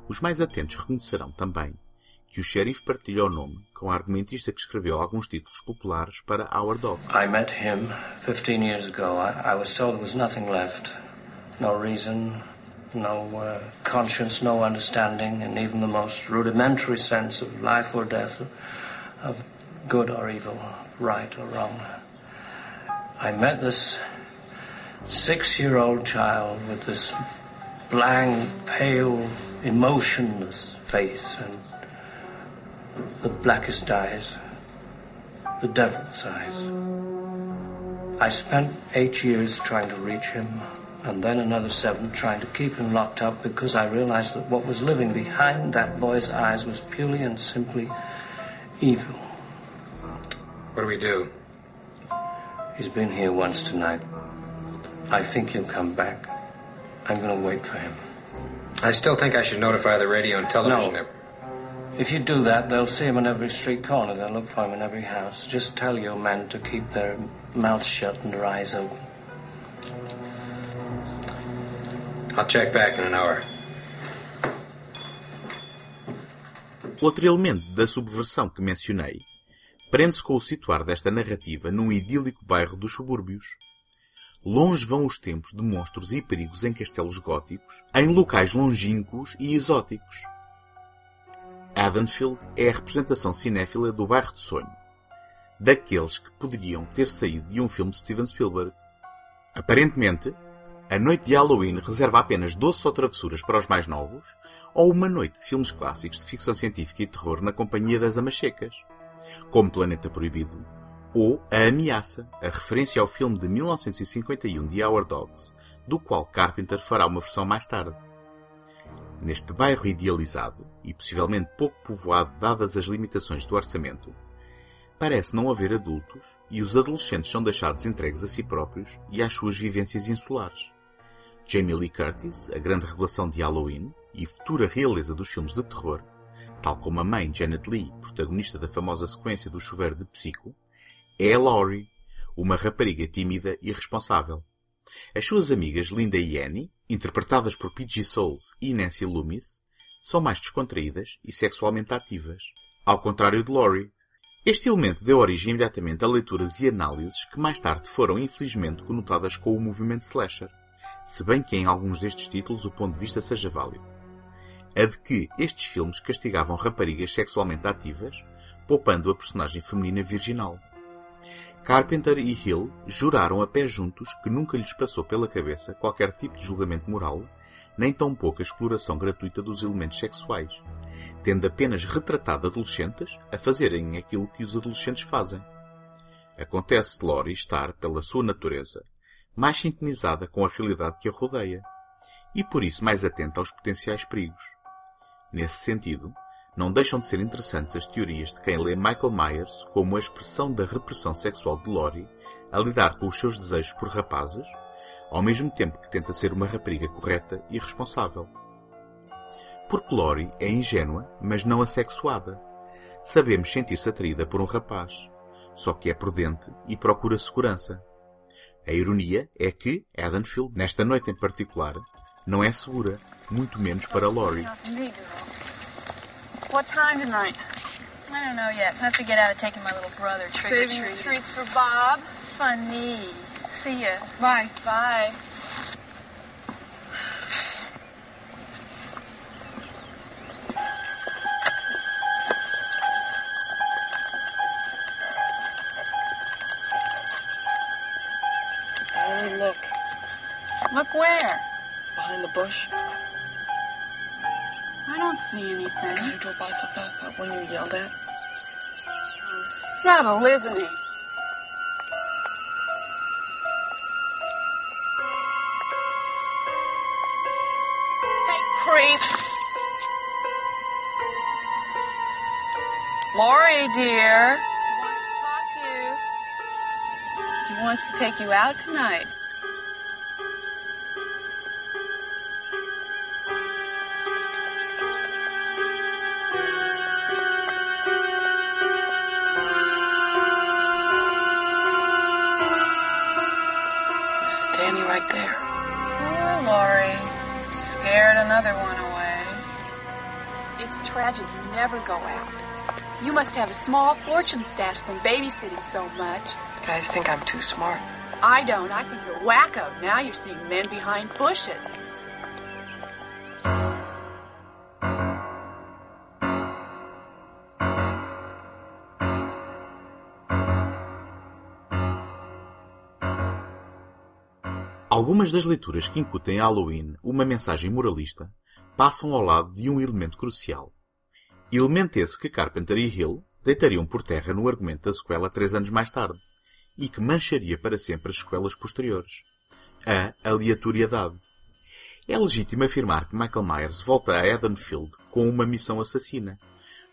Os 0.09 0.21
mais 0.21 0.41
atentos 0.41 0.77
reconhecerão 0.77 1.33
também 1.33 1.75
que 2.29 2.41
o 2.41 2.45
xerife 2.45 2.83
partilha 2.83 3.25
o 3.25 3.31
nome 3.31 3.59
com 3.75 3.91
a 3.91 3.95
argumentista 3.95 4.53
que 4.53 4.61
escreveu 4.61 5.01
alguns 5.01 5.27
títulos 5.27 5.61
populares 5.63 6.21
para 6.21 6.49
Our 6.55 6.77
Dog. 6.77 7.01
I 7.11 7.27
met 7.27 7.51
him 7.51 7.89
15 8.25 8.63
years 8.63 8.87
ago. 8.87 9.17
I, 9.17 9.55
was 9.55 9.75
told 9.75 9.95
there 9.95 10.03
was 10.03 10.15
nothing 10.15 10.51
left. 10.51 10.91
No 11.61 11.81
reason, 11.81 12.43
no 12.97 13.37
uh, 13.37 13.61
conscience, 13.85 14.43
no 14.43 14.65
understanding, 14.65 15.43
and 15.43 15.59
even 15.59 15.81
the 15.81 15.87
most 15.87 16.29
rudimentary 16.29 16.99
sense 16.99 17.43
of 17.43 17.63
life 17.63 17.95
or 17.95 18.05
death, 18.05 18.43
of 19.23 19.45
good 19.87 20.11
or 20.11 20.29
evil, 20.31 20.59
right 20.99 21.39
or 21.39 21.47
wrong. 21.47 21.81
I 23.21 23.33
met 23.33 23.61
this 23.61 24.01
six 25.09 25.59
year 25.59 25.77
old 25.77 26.05
child 26.05 26.67
with 26.69 26.85
this 26.85 27.15
blank, 27.91 28.49
pale, 28.67 29.29
emotionless 29.63 30.77
face 30.85 31.37
and 31.41 31.59
the 33.23 33.29
blackest 33.29 33.91
eyes, 33.91 34.35
the 35.61 35.69
devil's 35.69 36.25
eyes. 36.25 36.57
I 38.21 38.29
spent 38.31 38.75
eight 38.95 39.23
years 39.23 39.59
trying 39.59 39.89
to 39.91 39.97
reach 39.97 40.27
him 40.27 40.61
and 41.07 41.23
then 41.23 41.39
another 41.39 41.69
seven 41.69 42.11
trying 42.13 42.41
to 42.41 42.47
keep 42.49 42.75
him 42.75 42.93
locked 42.93 43.23
up 43.23 43.43
because 43.43 43.75
I 43.75 43.87
realized 43.87 44.35
that 44.35 44.51
what 44.51 44.67
was 44.67 44.83
living 44.83 45.13
behind 45.13 45.73
that 45.75 46.01
boy's 46.01 46.31
eyes 46.31 46.67
was 46.67 46.81
purely 46.81 47.23
and 47.23 47.39
simply 47.39 47.89
evil. 48.81 49.15
What 50.75 50.83
do 50.83 50.87
we 50.87 50.99
do? 50.99 51.31
He's 52.77 52.89
been 52.89 53.11
here 53.11 53.33
once 53.33 53.63
tonight. 53.63 54.03
I 55.11 55.23
think 55.23 55.51
he'll 55.51 55.65
come 55.65 55.95
back. 55.95 56.29
I'm 57.07 57.21
going 57.21 57.41
to 57.41 57.47
wait 57.47 57.65
for 57.65 57.79
him. 57.79 57.93
I 58.83 58.91
still 58.91 59.17
think 59.17 59.35
I 59.35 59.43
should 59.43 59.61
notify 59.61 59.97
the 59.97 60.09
radio 60.09 60.39
and 60.39 60.51
television. 60.51 60.93
No. 60.93 61.07
If 61.99 62.13
you 62.13 62.19
do 62.19 62.43
that, 62.43 62.69
they'll 62.69 62.87
see 62.87 63.07
him 63.07 63.17
on 63.17 63.27
every 63.27 63.49
street 63.49 63.83
corner. 63.83 64.15
They'll 64.15 64.33
look 64.33 64.47
for 64.47 64.67
him 64.67 64.75
in 64.75 64.83
every 64.83 65.01
house. 65.01 65.47
Just 65.47 65.77
tell 65.77 65.99
your 65.99 66.17
men 66.17 66.49
to 66.51 66.59
keep 66.59 66.93
their 66.93 67.17
mouths 67.55 67.87
shut 67.87 68.19
and 68.23 68.35
their 68.35 68.45
eyes 68.45 68.75
open. 68.75 68.99
I'll 72.37 72.47
check 72.47 72.71
back 72.71 73.01
in 73.01 73.05
an 73.05 73.15
hour. 73.15 73.43
Outro 77.01 77.27
elemento 77.27 77.75
da 77.75 77.87
subversão 77.87 78.47
que 78.51 78.61
mencionei 78.61 79.21
prende-se 79.91 80.23
com 80.23 80.35
o 80.35 80.41
situar 80.41 80.85
desta 80.85 81.11
narrativa 81.11 81.71
num 81.71 81.91
idílico 81.91 82.45
bairro 82.45 82.77
dos 82.77 82.93
subúrbios. 82.93 83.47
Longe 84.45 84.85
vão 84.85 85.07
os 85.07 85.19
tempos 85.19 85.53
de 85.53 85.63
monstros 85.63 86.13
e 86.13 86.21
perigos 86.21 86.63
em 86.63 86.75
castelos 86.75 87.17
góticos, 87.17 87.83
em 87.95 88.09
locais 88.09 88.53
longínquos 88.53 89.35
e 89.41 89.55
exóticos. 89.55 90.17
Haddonfield 91.75 92.47
é 92.55 92.69
a 92.69 92.73
representação 92.73 93.33
cinéfila 93.33 93.91
do 93.91 94.07
bairro 94.07 94.35
de 94.35 94.43
sonho, 94.43 94.71
daqueles 95.59 96.19
que 96.19 96.31
poderiam 96.33 96.85
ter 96.85 97.09
saído 97.09 97.49
de 97.49 97.63
um 97.63 97.69
filme 97.69 97.93
de 97.93 97.99
Steven 97.99 98.27
Spielberg. 98.27 98.73
Aparentemente, 99.55 100.35
a 100.89 101.01
noite 101.01 101.25
de 101.25 101.35
Halloween 101.35 101.81
reserva 101.81 102.21
apenas 102.21 102.55
doces 102.55 102.85
ou 102.85 102.93
travessuras 102.93 103.43
para 103.43 103.59
os 103.59 103.67
mais 103.67 103.89
novos, 103.89 104.25
ou 104.73 104.93
uma 104.93 105.09
noite 105.09 105.41
de 105.41 105.45
filmes 105.47 105.73
clássicos 105.73 106.21
de 106.21 106.27
ficção 106.27 106.55
científica 106.55 107.03
e 107.03 107.07
terror 107.09 107.43
na 107.43 107.53
companhia 107.53 107.99
das 107.99 108.17
amachecas, 108.17 108.85
como 109.51 109.69
Planeta 109.69 110.09
Proibido, 110.09 110.65
ou 111.13 111.43
A 111.51 111.67
Ameaça, 111.67 112.29
a 112.41 112.47
referência 112.47 113.03
ao 113.03 113.09
filme 113.09 113.37
de 113.37 113.49
1951 113.49 114.69
de 114.69 114.85
Our 114.85 115.05
Dogs, 115.05 115.53
do 115.89 115.99
qual 115.99 116.25
Carpenter 116.25 116.79
fará 116.79 117.05
uma 117.07 117.21
versão 117.21 117.45
mais 117.45 117.67
tarde. 117.67 117.97
Neste 119.21 119.53
bairro 119.53 119.89
idealizado, 119.89 120.65
e 120.85 120.95
possivelmente 120.95 121.51
pouco 121.59 121.75
povoado 121.83 122.31
dadas 122.39 122.77
as 122.77 122.85
limitações 122.85 123.45
do 123.45 123.57
orçamento, 123.57 124.15
parece 125.01 125.35
não 125.35 125.51
haver 125.51 125.73
adultos 125.73 126.25
e 126.49 126.63
os 126.63 126.77
adolescentes 126.77 127.29
são 127.29 127.43
deixados 127.43 127.87
entregues 127.87 128.23
a 128.23 128.29
si 128.29 128.45
próprios 128.45 129.01
e 129.11 129.21
às 129.21 129.35
suas 129.35 129.59
vivências 129.59 130.09
insulares. 130.09 130.76
Jamie 131.49 131.77
Lee 131.77 131.89
Curtis, 131.89 132.51
a 132.51 132.59
grande 132.59 132.87
revelação 132.87 133.29
de 133.29 133.41
Halloween 133.41 133.95
e 134.13 134.27
futura 134.27 134.67
realeza 134.67 135.15
dos 135.15 135.29
filmes 135.29 135.55
de 135.55 135.63
terror, 135.63 136.03
tal 136.61 136.77
como 136.81 136.99
a 136.99 137.05
mãe 137.05 137.33
Janet 137.33 137.71
Lee, 137.71 137.93
protagonista 138.01 138.59
da 138.59 138.69
famosa 138.69 139.07
sequência 139.07 139.49
do 139.49 139.61
chuveiro 139.61 139.95
de 139.95 140.05
Psico, 140.07 140.57
é 141.17 141.39
Laurie, 141.39 141.89
uma 142.37 142.57
rapariga 142.57 143.07
tímida 143.07 143.57
e 143.63 143.73
responsável. 143.73 144.43
As 145.15 145.25
suas 145.25 145.53
amigas 145.53 145.87
Linda 145.87 146.17
e 146.17 146.37
Annie, 146.37 146.73
interpretadas 146.91 147.55
por 147.55 147.73
P.G. 147.73 148.03
Souls 148.03 148.53
e 148.61 148.75
Nancy 148.75 149.07
Loomis, 149.07 149.61
são 150.03 150.21
mais 150.21 150.41
descontraídas 150.41 151.17
e 151.25 151.33
sexualmente 151.33 151.95
ativas, 151.95 152.43
ao 152.85 153.01
contrário 153.01 153.45
de 153.45 153.53
Laurie. 153.53 153.93
Este 154.45 154.69
elemento 154.69 155.05
deu 155.05 155.19
origem 155.19 155.51
imediatamente 155.51 156.05
a 156.05 156.09
leituras 156.09 156.59
e 156.59 156.69
análises 156.69 157.25
que 157.33 157.39
mais 157.39 157.61
tarde 157.61 157.89
foram 157.89 158.19
infelizmente 158.19 158.83
conotadas 158.83 159.37
com 159.37 159.57
o 159.57 159.61
movimento 159.61 160.03
slasher, 160.03 160.51
se 161.07 161.23
bem 161.23 161.41
que 161.43 161.57
em 161.57 161.65
alguns 161.65 162.01
destes 162.01 162.27
títulos 162.27 162.65
o 162.65 162.71
ponto 162.71 162.95
de 162.95 163.01
vista 163.01 163.21
seja 163.21 163.49
válido. 163.49 163.85
A 164.77 164.85
de 164.85 164.99
que 164.99 165.29
estes 165.39 165.67
filmes 165.67 166.01
castigavam 166.01 166.57
raparigas 166.57 167.15
sexualmente 167.15 167.67
ativas, 167.67 168.25
poupando 168.67 169.11
a 169.11 169.15
personagem 169.15 169.63
feminina 169.63 170.03
virginal. 170.03 170.59
Carpenter 171.65 172.19
e 172.19 172.33
Hill 172.33 172.73
juraram 172.87 173.41
a 173.41 173.47
pé 173.47 173.67
juntos 173.67 174.13
que 174.23 174.29
nunca 174.29 174.59
lhes 174.59 174.73
passou 174.73 175.03
pela 175.05 175.29
cabeça 175.29 175.75
qualquer 175.75 176.13
tipo 176.13 176.37
de 176.37 176.45
julgamento 176.45 176.91
moral, 176.91 177.25
nem 177.79 177.93
tão 177.93 178.15
pouca 178.15 178.43
exploração 178.43 178.99
gratuita 178.99 179.43
dos 179.43 179.63
elementos 179.63 179.99
sexuais, 179.99 180.63
tendo 181.23 181.47
apenas 181.47 181.85
retratado 181.85 182.47
adolescentes 182.47 183.19
a 183.33 183.39
fazerem 183.39 183.97
aquilo 183.97 184.29
que 184.29 184.45
os 184.45 184.57
adolescentes 184.57 185.03
fazem. 185.03 185.43
Acontece 186.39 186.99
Lori 187.03 187.33
estar, 187.33 187.73
pela 187.75 188.03
sua 188.03 188.23
natureza, 188.23 188.85
mais 189.37 189.59
sintonizada 189.59 190.27
com 190.27 190.45
a 190.45 190.49
realidade 190.49 190.99
que 190.99 191.09
a 191.09 191.13
rodeia, 191.13 191.63
e 192.35 192.43
por 192.43 192.65
isso 192.65 192.83
mais 192.83 193.05
atenta 193.05 193.41
aos 193.41 193.51
potenciais 193.51 194.05
perigos. 194.05 194.43
Nesse 195.33 195.57
sentido, 195.57 196.13
não 196.57 196.73
deixam 196.73 196.99
de 196.99 197.07
ser 197.07 197.21
interessantes 197.21 197.77
as 197.77 197.87
teorias 197.87 198.33
de 198.33 198.41
quem 198.41 198.57
lê 198.57 198.75
Michael 198.75 199.11
Myers 199.11 199.65
como 199.75 199.97
a 199.97 200.01
expressão 200.01 200.51
da 200.51 200.65
repressão 200.65 201.15
sexual 201.15 201.59
de 201.59 201.69
Lori 201.69 202.09
a 202.51 202.59
lidar 202.59 202.99
com 202.99 203.07
os 203.07 203.19
seus 203.19 203.37
desejos 203.37 203.75
por 203.75 203.89
rapazes, 203.89 204.47
ao 205.11 205.23
mesmo 205.23 205.51
tempo 205.51 205.79
que 205.79 205.91
tenta 205.91 206.15
ser 206.15 206.33
uma 206.33 206.47
rapariga 206.47 206.89
correta 206.89 207.45
e 207.51 207.59
responsável. 207.59 208.27
Porque 209.69 209.95
Lori 209.95 210.33
é 210.41 210.49
ingênua, 210.49 211.11
mas 211.21 211.45
não 211.45 211.61
assexuada. 211.61 212.41
Sabemos 213.05 213.51
sentir-se 213.53 213.89
atraída 213.89 214.25
por 214.25 214.41
um 214.41 214.45
rapaz, 214.47 215.11
só 215.55 215.73
que 215.75 215.91
é 215.91 215.95
prudente 215.95 216.51
e 216.67 216.77
procura 216.77 217.19
segurança. 217.19 217.83
A 218.67 218.73
ironia 218.73 219.29
é 219.39 219.53
que 219.53 219.87
Edenfield, 219.97 220.53
nesta 220.57 220.85
noite 220.85 221.11
em 221.11 221.15
particular, 221.15 221.75
não 222.27 222.43
é 222.43 222.53
segura, 222.53 222.99
muito 223.31 223.61
menos 223.61 223.87
para 223.87 224.09
Lori. 224.09 224.43
What 226.53 226.69
time 226.73 227.01
tonight? 227.05 227.39
I 228.11 228.25
don't 228.25 228.37
know 228.37 228.51
yet. 228.51 228.75
I 228.81 228.87
have 228.87 228.97
to 228.99 229.05
get 229.05 229.19
out 229.19 229.31
of 229.33 229.39
taking 229.39 229.63
my 229.63 229.73
little 229.73 229.91
brother 229.99 230.29
trick 230.33 230.53
or 230.53 230.69
Saving 230.69 230.97
treats 230.97 231.35
for 231.35 231.45
Bob. 231.53 232.01
Funny. 232.39 233.11
See 233.55 233.83
ya. 233.83 233.99
Bye. 234.21 234.49
Bye. 234.65 235.13
Subtle, 259.87 260.27
isn't 260.27 260.57
he? 260.57 260.67
Creep. 268.65 269.01
Lori, 273.15 273.69
dear. 273.77 274.37
He 274.37 274.83
wants 274.83 275.03
to 275.07 275.21
talk 275.23 275.45
to 275.55 275.61
you. 275.61 275.97
He 277.47 277.55
wants 277.63 277.91
to 277.93 277.97
take 277.97 278.19
you 278.19 278.33
out 278.33 278.59
tonight. 278.59 279.07
Tragic 301.07 301.27
you 301.37 301.53
never 301.53 301.79
go 301.87 301.95
out. 301.95 302.35
You 303.05 303.13
must 303.13 303.37
have 303.37 303.51
a 303.51 303.55
small 303.55 303.95
fortune 303.95 304.43
stashed 304.43 304.83
from 304.83 304.99
babysitting 305.01 305.65
so 305.65 305.89
much. 305.91 306.35
You 306.61 306.67
guys 306.67 306.89
think 306.89 307.09
I'm 307.09 307.25
too 307.25 307.43
smart. 307.43 307.81
I 308.23 308.43
don't. 308.45 308.73
I 308.73 308.83
think 308.83 309.01
you're 309.07 309.23
wacko. 309.23 309.71
Now 309.81 310.01
you're 310.01 310.13
seeing 310.13 310.49
men 310.49 310.69
behind 310.69 311.11
bushes. 311.17 311.77
Algumas 324.91 325.31
das 325.31 325.45
leituras 325.45 325.87
que 325.89 326.01
incutem 326.01 326.41
a 326.41 326.45
Halloween 326.45 326.97
uma 327.03 327.25
mensagem 327.25 327.71
moralista 327.71 328.29
passam 328.77 329.13
ao 329.13 329.21
lado 329.21 329.53
de 329.53 329.71
um 329.71 329.81
elemento 329.81 330.17
crucial. 330.17 330.73
Elemento 331.53 331.97
esse 331.99 332.19
que 332.19 332.29
Carpenter 332.29 332.77
e 332.77 332.89
Hill 332.89 333.25
deitariam 333.45 333.87
por 333.87 334.03
terra 334.03 334.35
no 334.35 334.49
argumento 334.49 334.83
da 334.85 334.93
sequela 334.93 335.31
três 335.31 335.55
anos 335.55 335.71
mais 335.71 335.89
tarde, 335.91 336.19
e 336.77 336.89
que 336.89 337.01
mancharia 337.01 337.57
para 337.57 337.79
sempre 337.79 338.11
as 338.11 338.19
sequelas 338.19 338.55
posteriores. 338.55 339.23
A 339.87 340.13
aleatoriedade. 340.29 341.15
É 342.09 342.19
legítimo 342.19 342.65
afirmar 342.65 343.09
que 343.09 343.17
Michael 343.17 343.45
Myers 343.45 343.81
volta 343.81 344.13
a 344.13 344.27
Edenfield 344.27 344.91
com 345.11 345.29
uma 345.29 345.47
missão 345.47 345.81
assassina, 345.81 346.37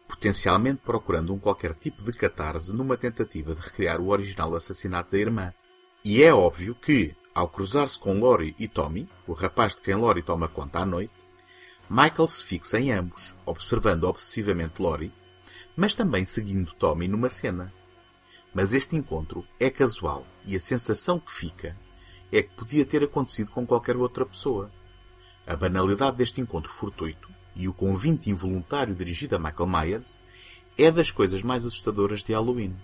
potencialmente 0.08 0.82
procurando 0.86 1.34
um 1.34 1.40
qualquer 1.40 1.74
tipo 1.74 2.04
de 2.04 2.14
catarse 2.14 2.72
numa 2.72 2.96
tentativa 2.96 3.56
de 3.56 3.62
recriar 3.62 4.00
o 4.00 4.10
original 4.10 4.56
assassinato 4.56 5.12
da 5.12 5.18
irmã. 5.18 5.54
E 6.06 6.22
é 6.22 6.32
óbvio 6.34 6.76
que, 6.76 7.16
ao 7.34 7.48
cruzar-se 7.48 7.98
com 7.98 8.20
Lori 8.20 8.56
e 8.60 8.68
Tommy, 8.68 9.10
o 9.28 9.34
rapaz 9.34 9.76
de 9.76 9.82
quem 9.82 9.96
Lori 9.96 10.22
toma 10.22 10.48
conta 10.48 10.80
à 10.80 10.86
noite, 10.86 11.14
Michael 11.90 12.28
se 12.28 12.44
fixa 12.44 12.80
em 12.80 12.92
ambos, 12.92 13.34
observando 13.46 14.06
obsessivamente 14.06 14.82
Lori, 14.82 15.12
mas 15.75 15.94
também 15.94 16.25
seguindo 16.25 16.74
Tommy 16.74 17.08
numa 17.08 17.30
cena. 17.30 17.72
Mas 18.54 18.74
este 18.74 18.96
encontro 18.96 19.46
é 19.60 19.70
casual 19.70 20.25
e 20.46 20.56
a 20.56 20.60
sensação 20.60 21.20
que 21.20 21.32
fica 21.32 21.75
é 22.32 22.42
que 22.42 22.54
podia 22.56 22.86
ter 22.86 23.04
acontecido 23.04 23.52
com 23.52 23.66
qualquer 23.66 23.98
outra 23.98 24.25
pessoa. 24.25 24.72
A 25.46 25.56
banalidade 25.56 26.18
deste 26.18 26.40
encontro 26.40 26.72
fortuito 26.72 27.30
e 27.56 27.68
o 27.68 27.74
convite 27.74 28.30
involuntário 28.30 28.96
dirigido 28.96 29.36
a 29.36 29.40
Michael 29.40 29.68
Myers 29.68 30.18
é 30.78 30.90
das 30.90 31.12
coisas 31.12 31.44
mais 31.44 31.66
assustadoras 31.66 32.24
de 32.24 32.34
Halloween. 32.34 32.75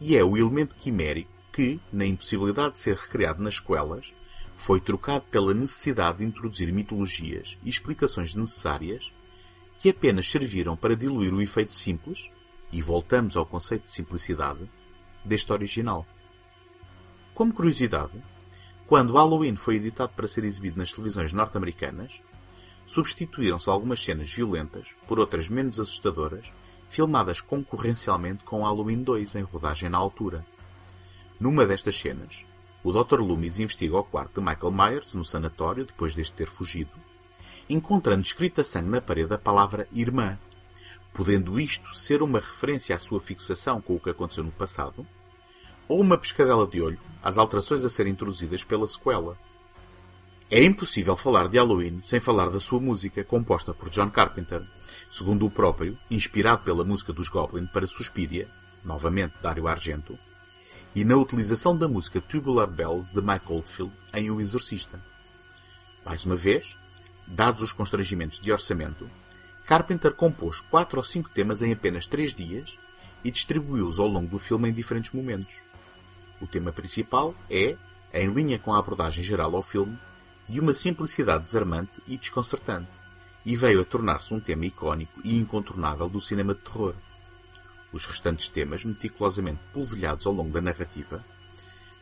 E 0.00 0.16
é 0.16 0.22
o 0.22 0.36
elemento 0.36 0.74
quimérico 0.74 1.30
que, 1.52 1.80
na 1.92 2.04
impossibilidade 2.04 2.74
de 2.74 2.80
ser 2.80 2.96
recriado 2.96 3.42
nas 3.42 3.56
sequelas, 3.56 4.12
foi 4.56 4.80
trocado 4.80 5.24
pela 5.30 5.54
necessidade 5.54 6.18
de 6.18 6.24
introduzir 6.24 6.72
mitologias 6.72 7.56
e 7.62 7.70
explicações 7.70 8.34
necessárias 8.34 9.12
que 9.78 9.90
apenas 9.90 10.28
serviram 10.28 10.74
para 10.76 10.96
diluir 10.96 11.32
o 11.32 11.42
efeito 11.42 11.74
simples, 11.74 12.30
e 12.72 12.82
voltamos 12.82 13.36
ao 13.36 13.46
conceito 13.46 13.84
de 13.84 13.92
simplicidade, 13.92 14.68
deste 15.24 15.52
original. 15.52 16.06
Como 17.34 17.52
curiosidade, 17.52 18.20
Quando 18.86 19.14
Halloween 19.14 19.56
foi 19.56 19.76
editado 19.76 20.12
para 20.14 20.28
ser 20.28 20.44
exibido 20.44 20.78
nas 20.78 20.92
televisões 20.92 21.32
norte-americanas, 21.32 22.20
substituíram-se 22.86 23.68
algumas 23.68 24.00
cenas 24.00 24.32
violentas 24.32 24.86
por 25.08 25.18
outras 25.18 25.48
menos 25.48 25.80
assustadoras, 25.80 26.46
filmadas 26.88 27.40
concorrencialmente 27.40 28.44
com 28.44 28.62
Halloween 28.62 29.02
2 29.02 29.34
em 29.34 29.42
rodagem 29.42 29.90
na 29.90 29.98
altura. 29.98 30.46
Numa 31.40 31.66
destas 31.66 31.96
cenas, 31.96 32.44
o 32.86 32.92
Dr. 32.92 33.18
Loomis 33.18 33.58
investiga 33.58 33.98
o 33.98 34.04
quarto 34.04 34.40
de 34.40 34.46
Michael 34.46 34.70
Myers 34.70 35.14
no 35.14 35.24
sanatório 35.24 35.84
depois 35.84 36.14
deste 36.14 36.36
ter 36.36 36.48
fugido, 36.48 36.92
encontrando 37.68 38.22
escrita 38.22 38.60
a 38.60 38.64
sangue 38.64 38.90
na 38.90 39.00
parede 39.00 39.34
a 39.34 39.38
palavra 39.38 39.88
irmã, 39.92 40.38
podendo 41.12 41.58
isto 41.58 41.92
ser 41.98 42.22
uma 42.22 42.38
referência 42.38 42.94
à 42.94 42.98
sua 43.00 43.18
fixação 43.18 43.80
com 43.80 43.96
o 43.96 43.98
que 43.98 44.10
aconteceu 44.10 44.44
no 44.44 44.52
passado, 44.52 45.04
ou 45.88 46.00
uma 46.00 46.16
pescadela 46.16 46.64
de 46.64 46.80
olho 46.80 47.00
às 47.20 47.38
alterações 47.38 47.84
a 47.84 47.90
serem 47.90 48.12
introduzidas 48.12 48.62
pela 48.62 48.86
sequela. 48.86 49.36
É 50.48 50.62
impossível 50.62 51.16
falar 51.16 51.48
de 51.48 51.58
Halloween 51.58 51.98
sem 52.04 52.20
falar 52.20 52.50
da 52.50 52.60
sua 52.60 52.78
música, 52.78 53.24
composta 53.24 53.74
por 53.74 53.90
John 53.90 54.10
Carpenter, 54.10 54.62
segundo 55.10 55.44
o 55.44 55.50
próprio, 55.50 55.98
inspirado 56.08 56.62
pela 56.62 56.84
música 56.84 57.12
dos 57.12 57.28
Goblin 57.28 57.66
para 57.66 57.88
Suspiria, 57.88 58.46
novamente 58.84 59.34
Dario 59.42 59.66
Argento, 59.66 60.16
e 60.96 61.04
na 61.04 61.14
utilização 61.14 61.76
da 61.76 61.86
música 61.86 62.22
Tubular 62.22 62.66
Bells 62.66 63.12
de 63.12 63.20
Mike 63.20 63.52
Oldfield 63.52 63.92
em 64.14 64.30
O 64.30 64.40
Exorcista. 64.40 64.98
Mais 66.02 66.24
uma 66.24 66.34
vez, 66.34 66.74
dados 67.26 67.60
os 67.60 67.70
constrangimentos 67.70 68.38
de 68.38 68.50
orçamento, 68.50 69.06
Carpenter 69.66 70.14
compôs 70.14 70.62
quatro 70.62 70.96
ou 70.96 71.04
cinco 71.04 71.28
temas 71.28 71.60
em 71.60 71.70
apenas 71.70 72.06
três 72.06 72.32
dias 72.32 72.78
e 73.22 73.30
distribuiu-os 73.30 73.98
ao 73.98 74.08
longo 74.08 74.26
do 74.26 74.38
filme 74.38 74.70
em 74.70 74.72
diferentes 74.72 75.12
momentos. 75.12 75.54
O 76.40 76.46
tema 76.46 76.72
principal 76.72 77.34
é, 77.50 77.76
em 78.14 78.32
linha 78.32 78.58
com 78.58 78.72
a 78.72 78.78
abordagem 78.78 79.22
geral 79.22 79.54
ao 79.54 79.62
filme, 79.62 79.98
de 80.48 80.60
uma 80.60 80.72
simplicidade 80.72 81.44
desarmante 81.44 81.92
e 82.08 82.16
desconcertante, 82.16 82.88
e 83.44 83.54
veio 83.54 83.82
a 83.82 83.84
tornar-se 83.84 84.32
um 84.32 84.40
tema 84.40 84.64
icónico 84.64 85.20
e 85.22 85.36
incontornável 85.36 86.08
do 86.08 86.22
cinema 86.22 86.54
de 86.54 86.60
terror. 86.62 86.94
Os 87.92 88.06
restantes 88.06 88.48
temas, 88.48 88.84
meticulosamente 88.84 89.60
polvilhados 89.72 90.26
ao 90.26 90.32
longo 90.32 90.50
da 90.50 90.60
narrativa, 90.60 91.24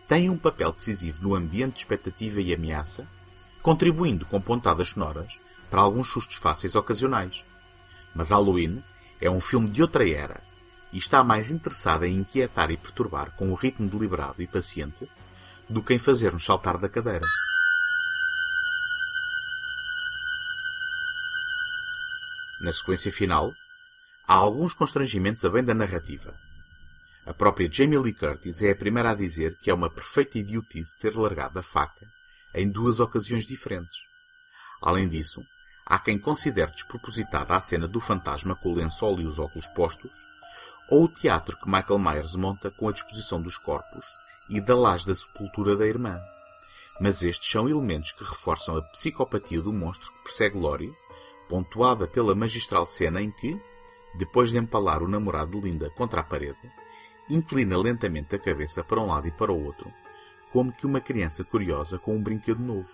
têm 0.08 0.28
um 0.28 0.38
papel 0.38 0.72
decisivo 0.72 1.22
no 1.22 1.34
ambiente 1.34 1.74
de 1.74 1.78
expectativa 1.80 2.40
e 2.40 2.52
ameaça, 2.52 3.06
contribuindo 3.62 4.26
com 4.26 4.40
pontadas 4.40 4.90
sonoras 4.90 5.38
para 5.70 5.80
alguns 5.80 6.08
sustos 6.08 6.36
fáceis 6.36 6.74
ocasionais. 6.74 7.44
Mas 8.14 8.30
Halloween 8.30 8.82
é 9.20 9.30
um 9.30 9.40
filme 9.40 9.68
de 9.68 9.82
outra 9.82 10.08
era 10.08 10.40
e 10.92 10.98
está 10.98 11.24
mais 11.24 11.50
interessado 11.50 12.04
em 12.04 12.18
inquietar 12.18 12.70
e 12.70 12.76
perturbar 12.76 13.32
com 13.32 13.48
um 13.48 13.54
ritmo 13.54 13.88
deliberado 13.88 14.40
e 14.42 14.46
paciente 14.46 15.08
do 15.68 15.82
que 15.82 15.94
em 15.94 15.98
fazer-nos 15.98 16.44
saltar 16.44 16.78
da 16.78 16.88
cadeira. 16.88 17.26
Na 22.60 22.72
sequência 22.72 23.12
final, 23.12 23.54
há 24.26 24.34
alguns 24.34 24.72
constrangimentos 24.72 25.44
a 25.44 25.50
bem 25.50 25.62
da 25.62 25.74
narrativa. 25.74 26.34
A 27.26 27.32
própria 27.32 27.70
Jamie 27.70 27.98
Lee 27.98 28.12
Curtis 28.12 28.62
é 28.62 28.70
a 28.70 28.76
primeira 28.76 29.10
a 29.10 29.14
dizer 29.14 29.56
que 29.58 29.70
é 29.70 29.74
uma 29.74 29.90
perfeita 29.90 30.38
idiotice 30.38 30.98
ter 30.98 31.14
largado 31.14 31.58
a 31.58 31.62
faca 31.62 32.06
em 32.54 32.68
duas 32.68 33.00
ocasiões 33.00 33.46
diferentes. 33.46 33.96
Além 34.80 35.08
disso, 35.08 35.42
há 35.86 35.98
quem 35.98 36.18
considere 36.18 36.72
despropositada 36.72 37.54
a 37.54 37.60
cena 37.60 37.88
do 37.88 38.00
fantasma 38.00 38.54
com 38.54 38.70
o 38.70 38.74
lençol 38.74 39.20
e 39.20 39.26
os 39.26 39.38
óculos 39.38 39.66
postos, 39.68 40.12
ou 40.90 41.04
o 41.04 41.08
teatro 41.08 41.56
que 41.56 41.66
Michael 41.66 41.98
Myers 41.98 42.36
monta 42.36 42.70
com 42.70 42.88
a 42.88 42.92
disposição 42.92 43.40
dos 43.40 43.56
corpos 43.56 44.04
e 44.50 44.60
da 44.60 44.76
laje 44.76 45.06
da 45.06 45.14
sepultura 45.14 45.76
da 45.76 45.86
irmã. 45.86 46.20
Mas 47.00 47.22
estes 47.22 47.50
são 47.50 47.68
elementos 47.68 48.12
que 48.12 48.22
reforçam 48.22 48.76
a 48.76 48.82
psicopatia 48.82 49.60
do 49.60 49.72
monstro 49.72 50.12
que 50.12 50.24
persegue 50.24 50.58
Lori, 50.58 50.92
pontuada 51.48 52.06
pela 52.06 52.34
magistral 52.34 52.86
cena 52.86 53.20
em 53.20 53.30
que, 53.32 53.58
depois 54.16 54.50
de 54.50 54.58
empalar 54.58 55.02
o 55.02 55.08
namorado 55.08 55.60
de 55.60 55.70
Linda 55.70 55.90
contra 55.90 56.20
a 56.20 56.24
parede, 56.24 56.70
inclina 57.28 57.78
lentamente 57.78 58.34
a 58.34 58.38
cabeça 58.38 58.84
para 58.84 59.00
um 59.00 59.06
lado 59.06 59.26
e 59.26 59.32
para 59.32 59.52
o 59.52 59.64
outro, 59.64 59.92
como 60.52 60.72
que 60.72 60.86
uma 60.86 61.00
criança 61.00 61.42
curiosa 61.42 61.98
com 61.98 62.16
um 62.16 62.22
brinquedo 62.22 62.60
novo. 62.60 62.90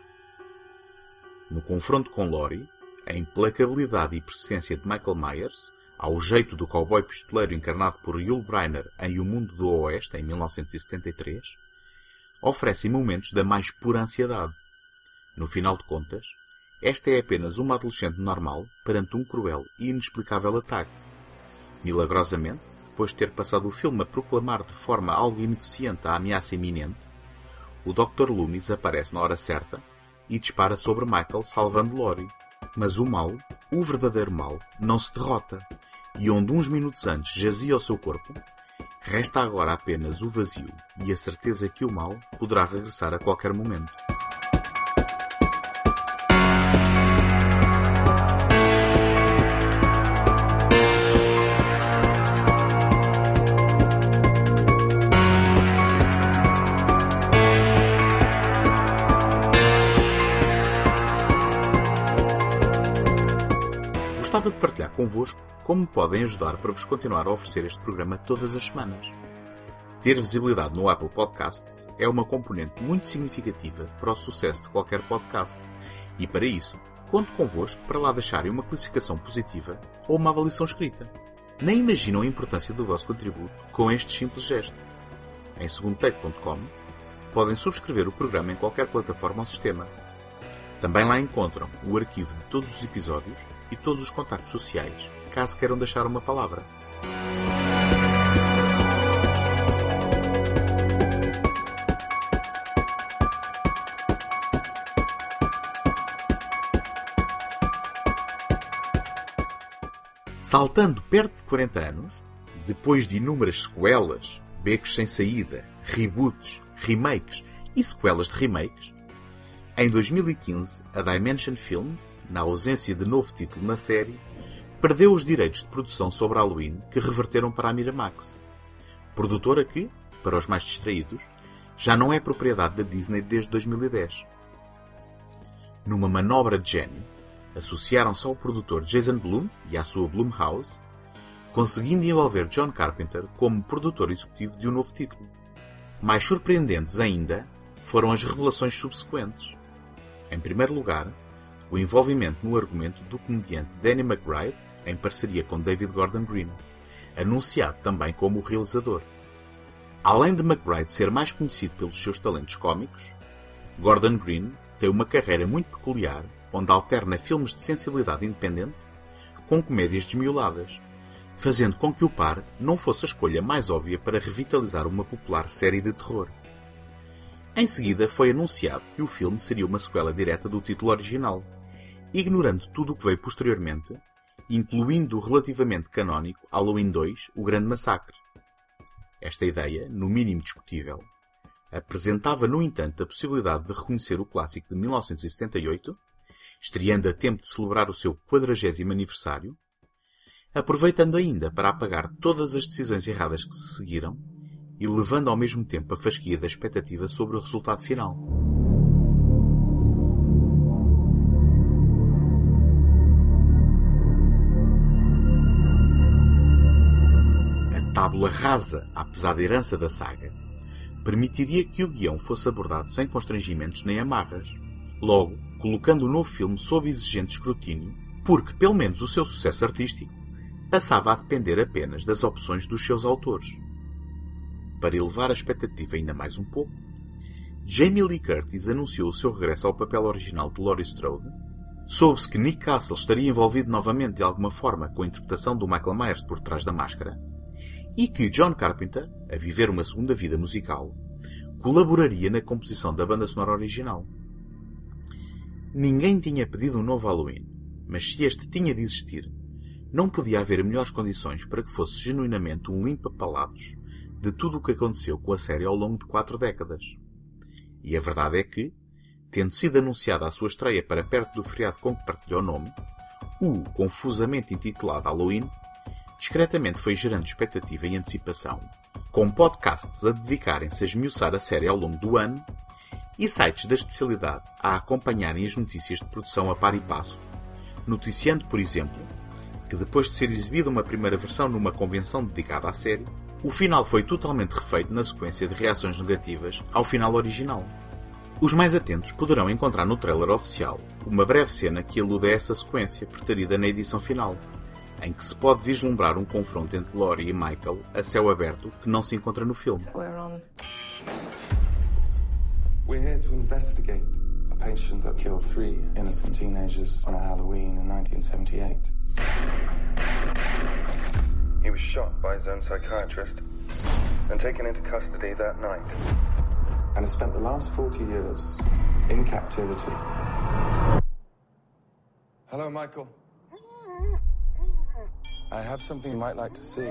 No 1.51 1.61
confronto 1.61 2.11
com 2.11 2.27
Lori, 2.27 2.69
a 3.07 3.15
implacabilidade 3.15 4.17
e 4.17 4.21
persistência 4.21 4.77
de 4.77 4.87
Michael 4.87 5.17
Myers, 5.17 5.73
ao 5.99 6.19
jeito 6.21 6.57
do 6.57 6.67
cowboy 6.67 7.03
pistoleiro 7.03 7.53
encarnado 7.53 7.99
por 8.03 8.21
Yul 8.21 8.43
Brynner 8.43 8.89
em 8.99 9.19
O 9.19 9.25
Mundo 9.25 9.55
do 9.55 9.69
Oeste, 9.69 10.17
em 10.17 10.23
1973, 10.23 11.57
oferecem 12.41 12.91
momentos 12.91 13.33
da 13.33 13.45
mais 13.45 13.71
pura 13.71 14.01
ansiedade. 14.01 14.55
No 15.37 15.47
final 15.47 15.77
de 15.77 15.85
contas, 15.85 16.27
esta 16.83 17.11
é 17.11 17.19
apenas 17.19 17.59
uma 17.59 17.75
adolescente 17.75 18.19
normal 18.19 18.65
perante 18.85 19.17
um 19.17 19.25
cruel 19.25 19.67
e 19.79 19.91
inexplicável 19.91 20.57
ataque. 20.57 21.10
Milagrosamente, 21.83 22.61
depois 22.89 23.11
de 23.11 23.17
ter 23.17 23.31
passado 23.31 23.67
o 23.69 23.71
filme 23.71 24.03
a 24.03 24.07
proclamar 24.07 24.63
de 24.63 24.73
forma 24.73 25.13
algo 25.13 25.41
ineficiente 25.41 26.07
a 26.07 26.17
ameaça 26.17 26.55
iminente, 26.55 27.09
o 27.85 27.93
Dr. 27.93 28.31
Loomis 28.31 28.71
aparece 28.71 29.15
na 29.15 29.21
hora 29.21 29.37
certa 29.37 29.83
e 30.29 30.39
dispara 30.39 30.77
sobre 30.77 31.05
Michael, 31.05 31.43
salvando 31.45 31.97
Lori. 31.97 32.29
Mas 32.77 32.99
o 32.99 33.07
mal, 33.07 33.33
o 33.73 33.83
verdadeiro 33.83 34.31
mal, 34.31 34.59
não 34.79 34.99
se 34.99 35.13
derrota, 35.13 35.67
e 36.19 36.31
onde 36.31 36.53
uns 36.53 36.69
minutos 36.69 37.07
antes 37.07 37.35
jazia 37.35 37.77
o 37.77 37.81
seu 37.81 37.97
corpo, 37.97 38.35
resta 39.01 39.41
agora 39.41 39.73
apenas 39.73 40.23
o 40.23 40.29
vazio 40.29 40.73
e 41.05 41.11
a 41.11 41.17
certeza 41.17 41.69
que 41.69 41.85
o 41.85 41.91
mal 41.91 42.17
poderá 42.39 42.65
regressar 42.65 43.15
a 43.15 43.19
qualquer 43.19 43.53
momento. 43.53 43.93
Partilhar 64.61 64.91
convosco 64.91 65.41
como 65.65 65.83
me 65.83 65.87
podem 65.87 66.23
ajudar 66.23 66.57
para 66.59 66.73
vos 66.73 66.85
continuar 66.85 67.27
a 67.27 67.31
oferecer 67.31 67.65
este 67.65 67.81
programa 67.81 68.19
todas 68.19 68.55
as 68.55 68.67
semanas. 68.67 69.13
Ter 70.03 70.15
visibilidade 70.15 70.79
no 70.79 70.89
Apple 70.89 71.09
Podcasts 71.09 71.87
é 71.99 72.09
uma 72.09 72.25
componente 72.25 72.83
muito 72.83 73.07
significativa 73.07 73.85
para 74.01 74.13
o 74.13 74.17
sucesso 74.17 74.63
de 74.63 74.69
qualquer 74.71 75.03
podcast 75.03 75.59
e 76.19 76.27
para 76.27 76.47
isso 76.47 76.79
conto 77.11 77.33
convosco 77.33 77.81
para 77.87 77.99
lá 77.99 78.13
deixarem 78.13 78.51
uma 78.51 78.63
classificação 78.63 79.19
positiva 79.19 79.81
ou 80.09 80.17
uma 80.17 80.31
avaliação 80.31 80.65
escrita. 80.65 81.11
Nem 81.61 81.79
imaginam 81.79 82.23
a 82.23 82.27
importância 82.27 82.73
do 82.73 82.85
vosso 82.85 83.07
contributo 83.07 83.53
com 83.73 83.91
este 83.91 84.13
simples 84.13 84.47
gesto. 84.47 84.77
Em 85.59 85.69
segundotake.com 85.69 86.59
podem 87.35 87.57
subscrever 87.57 88.09
o 88.09 88.13
programa 88.13 88.53
em 88.53 88.57
qualquer 88.57 88.87
plataforma 88.87 89.41
ou 89.41 89.47
sistema. 89.47 89.87
Também 90.81 91.05
lá 91.05 91.21
encontram 91.21 91.69
o 91.85 91.97
arquivo 91.97 92.35
de 92.35 92.45
todos 92.45 92.75
os 92.75 92.85
episódios 92.85 93.39
e 93.71 93.77
todos 93.77 94.03
os 94.03 94.11
contactos 94.11 94.51
sociais, 94.51 95.11
caso 95.31 95.57
queiram 95.57 95.79
deixar 95.79 96.07
uma 96.07 96.21
palavra. 96.21 96.63
Saltando 110.51 111.01
perto 111.03 111.37
de 111.37 111.45
40 111.45 111.81
anos, 111.81 112.25
depois 112.67 113.07
de 113.07 113.19
inúmeras 113.19 113.63
sequelas, 113.63 114.43
becos 114.65 114.97
sem 114.97 115.07
saída, 115.07 115.65
reboots, 115.85 116.61
remakes 116.75 117.45
e 117.77 117.85
sequelas 117.85 118.29
de 118.29 118.35
remakes, 118.35 118.93
em 119.83 119.89
2015, 119.89 120.83
a 120.93 121.01
Dimension 121.01 121.57
Films, 121.57 122.15
na 122.29 122.41
ausência 122.41 122.95
de 122.95 123.09
novo 123.09 123.33
título 123.33 123.67
na 123.67 123.79
série, 123.79 124.21
perdeu 124.79 125.11
os 125.11 125.25
direitos 125.25 125.63
de 125.63 125.69
produção 125.69 126.11
sobre 126.11 126.37
Halloween 126.37 126.83
que 126.91 127.01
reverteram 127.01 127.51
para 127.51 127.71
a 127.71 127.73
Miramax. 127.73 128.39
Produtora 129.15 129.65
que, 129.65 129.89
para 130.23 130.37
os 130.37 130.47
mais 130.47 130.65
distraídos, 130.65 131.27
já 131.79 131.97
não 131.97 132.13
é 132.13 132.21
propriedade 132.21 132.77
da 132.77 132.83
Disney 132.83 133.23
desde 133.23 133.49
2010. 133.49 134.27
Numa 135.87 136.11
manobra 136.11 136.59
de 136.59 136.73
gênio, 136.73 137.03
associaram-se 137.57 138.27
ao 138.27 138.37
produtor 138.37 138.85
Jason 138.85 139.17
Blum 139.17 139.49
e 139.71 139.79
à 139.79 139.85
sua 139.85 140.07
Blumhouse, 140.07 140.79
conseguindo 141.55 142.05
envolver 142.05 142.49
John 142.49 142.71
Carpenter 142.71 143.25
como 143.39 143.63
produtor 143.63 144.11
executivo 144.11 144.59
de 144.59 144.69
um 144.69 144.73
novo 144.73 144.93
título. 144.93 145.27
Mais 146.03 146.23
surpreendentes 146.23 147.01
ainda 147.01 147.49
foram 147.83 148.13
as 148.13 148.23
revelações 148.23 148.75
subsequentes. 148.79 149.59
Em 150.31 150.39
primeiro 150.39 150.73
lugar, 150.73 151.09
o 151.71 151.79
envolvimento 151.79 152.47
no 152.47 152.57
argumento 152.57 153.03
do 153.05 153.19
comediante 153.19 153.75
Danny 153.83 154.03
McBride, 154.03 154.57
em 154.87 154.97
parceria 154.97 155.45
com 155.45 155.61
David 155.61 155.93
Gordon 155.93 156.25
Green, 156.25 156.49
anunciado 157.17 157.79
também 157.83 158.13
como 158.13 158.39
o 158.39 158.43
realizador. 158.43 159.03
Além 160.03 160.35
de 160.35 160.43
McBride 160.43 160.93
ser 160.93 161.11
mais 161.11 161.31
conhecido 161.31 161.75
pelos 161.77 162.03
seus 162.03 162.19
talentos 162.19 162.57
cómicos, 162.57 163.13
Gordon 163.79 164.17
Green 164.17 164.53
tem 164.79 164.89
uma 164.89 165.05
carreira 165.05 165.47
muito 165.47 165.67
peculiar, 165.77 166.25
onde 166.53 166.73
alterna 166.73 167.19
filmes 167.19 167.53
de 167.53 167.61
sensibilidade 167.61 168.25
independente 168.25 168.89
com 169.49 169.63
comédias 169.63 170.05
desmioladas, 170.05 170.81
fazendo 171.37 171.77
com 171.77 171.93
que 171.93 172.05
o 172.05 172.09
par 172.09 172.43
não 172.59 172.77
fosse 172.77 173.05
a 173.05 173.09
escolha 173.09 173.43
mais 173.43 173.69
óbvia 173.69 173.99
para 173.99 174.19
revitalizar 174.19 174.87
uma 174.87 175.05
popular 175.05 175.49
série 175.49 175.81
de 175.81 175.93
terror. 175.93 176.29
Em 177.61 177.67
seguida 177.67 178.09
foi 178.09 178.31
anunciado 178.31 178.87
que 178.97 179.03
o 179.03 179.07
filme 179.07 179.39
seria 179.39 179.67
uma 179.67 179.79
sequela 179.79 180.15
direta 180.15 180.49
do 180.49 180.63
título 180.63 180.93
original, 180.93 181.45
ignorando 182.11 182.67
tudo 182.69 182.95
o 182.95 182.97
que 182.97 183.05
veio 183.05 183.19
posteriormente, 183.19 183.95
incluindo 184.49 185.19
o 185.19 185.21
relativamente 185.21 185.91
canónico 185.91 186.49
Halloween 186.51 186.91
2, 186.91 187.33
O 187.37 187.45
Grande 187.45 187.67
Massacre. 187.67 188.17
Esta 189.21 189.45
ideia, 189.45 189.91
no 189.91 190.09
mínimo 190.09 190.41
discutível, 190.41 191.05
apresentava, 191.71 192.49
no 192.49 192.63
entanto, 192.63 193.03
a 193.03 193.07
possibilidade 193.07 193.67
de 193.67 193.75
reconhecer 193.75 194.19
o 194.19 194.25
clássico 194.25 194.71
de 194.71 194.81
1978, 194.81 195.95
estreando 196.63 197.11
a 197.11 197.13
tempo 197.13 197.43
de 197.43 197.49
celebrar 197.51 197.91
o 197.91 197.95
seu 197.95 198.15
40 198.27 198.81
aniversário, 198.91 199.55
aproveitando 200.55 201.19
ainda 201.19 201.53
para 201.53 201.69
apagar 201.69 202.11
todas 202.23 202.55
as 202.55 202.67
decisões 202.67 203.07
erradas 203.07 203.45
que 203.45 203.55
se 203.55 203.77
seguiram 203.77 204.40
e 204.81 204.87
levando 204.87 205.29
ao 205.29 205.37
mesmo 205.37 205.63
tempo 205.63 205.93
a 205.93 205.97
fasquia 205.97 206.39
da 206.39 206.47
expectativa 206.47 207.07
sobre 207.07 207.37
o 207.37 207.41
resultado 207.41 207.83
final. 207.83 208.17
A 217.77 217.93
tábula 217.93 218.31
rasa 218.31 218.89
à 218.95 219.05
pesada 219.05 219.43
herança 219.43 219.77
da 219.77 219.91
saga 219.91 220.33
permitiria 221.05 221.65
que 221.65 221.85
o 221.85 221.89
guião 221.89 222.19
fosse 222.19 222.49
abordado 222.49 222.91
sem 222.91 223.07
constrangimentos 223.07 223.85
nem 223.85 223.99
amarras, 224.01 224.49
logo 225.03 225.37
colocando 225.59 226.07
o 226.07 226.09
novo 226.09 226.29
filme 226.29 226.59
sob 226.59 226.89
exigente 226.89 227.33
escrutínio, 227.33 227.95
porque, 228.25 228.55
pelo 228.55 228.75
menos, 228.75 229.03
o 229.03 229.09
seu 229.09 229.25
sucesso 229.25 229.65
artístico 229.65 230.13
passava 230.71 231.13
a 231.13 231.17
depender 231.17 231.61
apenas 231.61 232.05
das 232.05 232.25
opções 232.25 232.67
dos 232.67 232.85
seus 232.85 233.05
autores. 233.05 233.59
Para 234.81 234.97
elevar 234.97 235.31
a 235.31 235.35
expectativa 235.35 235.97
ainda 235.97 236.15
mais 236.15 236.39
um 236.39 236.45
pouco, 236.45 236.73
Jamie 237.67 238.03
Lee 238.03 238.19
Curtis 238.19 238.67
anunciou 238.67 239.11
o 239.11 239.15
seu 239.15 239.31
regresso 239.31 239.67
ao 239.67 239.75
papel 239.75 240.05
original 240.05 240.51
de 240.51 240.61
Laurie 240.61 240.83
Strode, 240.85 241.29
soube-se 241.87 242.29
que 242.29 242.39
Nick 242.39 242.65
Castle 242.65 242.97
estaria 242.97 243.29
envolvido 243.29 243.71
novamente 243.71 244.17
de 244.17 244.23
alguma 244.23 244.51
forma 244.51 244.89
com 244.89 245.03
a 245.03 245.07
interpretação 245.07 245.57
do 245.57 245.69
Michael 245.69 245.95
Myers 245.95 246.23
por 246.23 246.41
trás 246.41 246.65
da 246.65 246.73
máscara, 246.73 247.21
e 247.97 248.09
que 248.09 248.31
John 248.31 248.55
Carpenter, 248.55 249.07
a 249.31 249.37
viver 249.37 249.69
uma 249.69 249.85
segunda 249.85 250.15
vida 250.15 250.39
musical, 250.39 250.95
colaboraria 251.61 252.31
na 252.31 252.41
composição 252.41 252.95
da 252.95 253.05
banda 253.05 253.27
sonora 253.27 253.53
original. 253.53 254.07
Ninguém 255.75 256.19
tinha 256.19 256.47
pedido 256.47 256.79
um 256.79 256.83
novo 256.83 257.07
Halloween, 257.07 257.47
mas 257.87 258.11
se 258.11 258.25
este 258.25 258.49
tinha 258.49 258.75
de 258.75 258.81
existir, 258.81 259.31
não 259.93 260.09
podia 260.09 260.41
haver 260.41 260.65
melhores 260.65 260.91
condições 260.91 261.45
para 261.45 261.63
que 261.63 261.71
fosse 261.71 261.99
genuinamente 261.99 262.71
um 262.71 262.83
limpa-palatos 262.83 263.77
de 264.21 264.33
tudo 264.33 264.59
o 264.59 264.63
que 264.63 264.73
aconteceu 264.73 265.19
com 265.19 265.33
a 265.33 265.39
série 265.39 265.65
ao 265.65 265.75
longo 265.75 265.97
de 265.97 266.05
quatro 266.05 266.37
décadas. 266.37 266.95
E 267.83 267.97
a 267.97 268.01
verdade 268.01 268.39
é 268.39 268.43
que, 268.43 268.71
tendo 269.31 269.55
sido 269.55 269.79
anunciada 269.79 270.29
a 270.29 270.31
sua 270.31 270.49
estreia 270.49 270.83
para 270.83 271.03
perto 271.03 271.37
do 271.37 271.43
feriado 271.43 271.79
com 271.81 271.97
que 271.97 272.05
partilhou 272.05 272.41
o 272.41 272.45
nome, 272.45 272.71
o 273.41 273.63
confusamente 273.71 274.53
intitulado 274.53 275.09
Halloween, 275.09 275.51
discretamente 276.19 276.79
foi 276.79 276.95
gerando 276.95 277.25
expectativa 277.25 277.87
e 277.87 277.97
antecipação, 277.97 278.61
com 279.11 279.31
podcasts 279.31 280.05
a 280.05 280.13
dedicarem-se 280.13 280.85
a 280.85 280.87
esmiuçar 280.87 281.35
a 281.35 281.41
série 281.41 281.67
ao 281.67 281.77
longo 281.77 281.97
do 281.97 282.19
ano 282.19 282.45
e 283.19 283.27
sites 283.27 283.65
da 283.65 283.75
especialidade 283.75 284.45
a 284.61 284.77
acompanharem 284.77 285.47
as 285.47 285.57
notícias 285.57 286.01
de 286.01 286.05
produção 286.05 286.51
a 286.51 286.57
par 286.57 286.75
e 286.75 286.81
passo, 286.81 287.19
noticiando, 287.87 288.45
por 288.45 288.61
exemplo, 288.61 289.01
que 289.71 289.77
depois 289.77 290.11
de 290.11 290.17
ser 290.17 290.31
exibida 290.31 290.69
uma 290.69 290.83
primeira 290.83 291.17
versão 291.17 291.49
numa 291.49 291.73
convenção 291.73 292.23
dedicada 292.23 292.69
à 292.69 292.73
série, 292.75 293.07
o 293.43 293.51
final 293.51 293.85
foi 293.85 294.03
totalmente 294.03 294.53
refeito 294.53 294.93
na 294.93 295.03
sequência 295.03 295.49
de 295.49 295.55
reações 295.55 295.99
negativas 295.99 296.63
ao 296.73 296.85
final 296.85 297.15
original. 297.15 297.65
Os 298.41 298.53
mais 298.53 298.75
atentos 298.75 299.13
poderão 299.13 299.49
encontrar 299.49 299.87
no 299.87 299.97
trailer 299.97 300.31
oficial 300.31 300.81
uma 301.07 301.25
breve 301.25 301.51
cena 301.53 301.83
que 301.83 302.01
alude 302.01 302.27
a 302.29 302.33
essa 302.33 302.55
sequência 302.55 303.07
preterida 303.07 303.57
na 303.57 303.67
edição 303.67 303.99
final, 304.01 304.37
em 305.03 305.13
que 305.13 305.25
se 305.25 305.35
pode 305.35 305.63
vislumbrar 305.63 306.19
um 306.19 306.25
confronto 306.25 306.77
entre 306.77 306.97
Laurie 306.97 307.31
e 307.31 307.33
Michael 307.33 307.79
a 307.95 308.03
céu 308.03 308.29
aberto 308.29 308.73
que 308.83 308.89
não 308.89 309.03
se 309.03 309.17
encontra 309.17 309.45
no 309.45 309.55
filme. 309.55 309.87
We're 309.95 310.19
on. 310.19 310.41
We're 312.87 313.03
here 313.03 313.19
to 313.21 313.35
investigate 313.35 314.05
a 314.51 314.57
patient 314.57 315.03
that 315.05 315.17
killed 315.17 315.45
three 315.53 315.79
innocent 315.97 316.35
teenagers 316.35 317.05
on 317.07 317.15
a 317.15 317.19
Halloween 317.19 317.79
in 317.79 317.89
1978. 317.89 319.01
He 321.63 321.71
was 321.71 321.81
shot 321.81 322.23
by 322.23 322.35
his 322.35 322.47
own 322.49 322.63
psychiatrist 322.63 323.41
and 324.31 324.41
taken 324.41 324.67
into 324.67 324.81
custody 324.81 325.35
that 325.35 325.61
night. 325.61 325.83
And 326.97 327.05
has 327.05 327.13
spent 327.13 327.33
the 327.35 327.41
last 327.41 327.69
40 327.71 327.99
years 327.99 328.59
in 329.11 329.25
captivity. 329.25 329.93
Hello, 332.47 332.71
Michael. 332.71 333.09
I 335.53 335.63
have 335.63 335.83
something 335.83 336.13
you 336.13 336.19
might 336.19 336.37
like 336.37 336.55
to 336.55 336.63
see. 336.63 336.91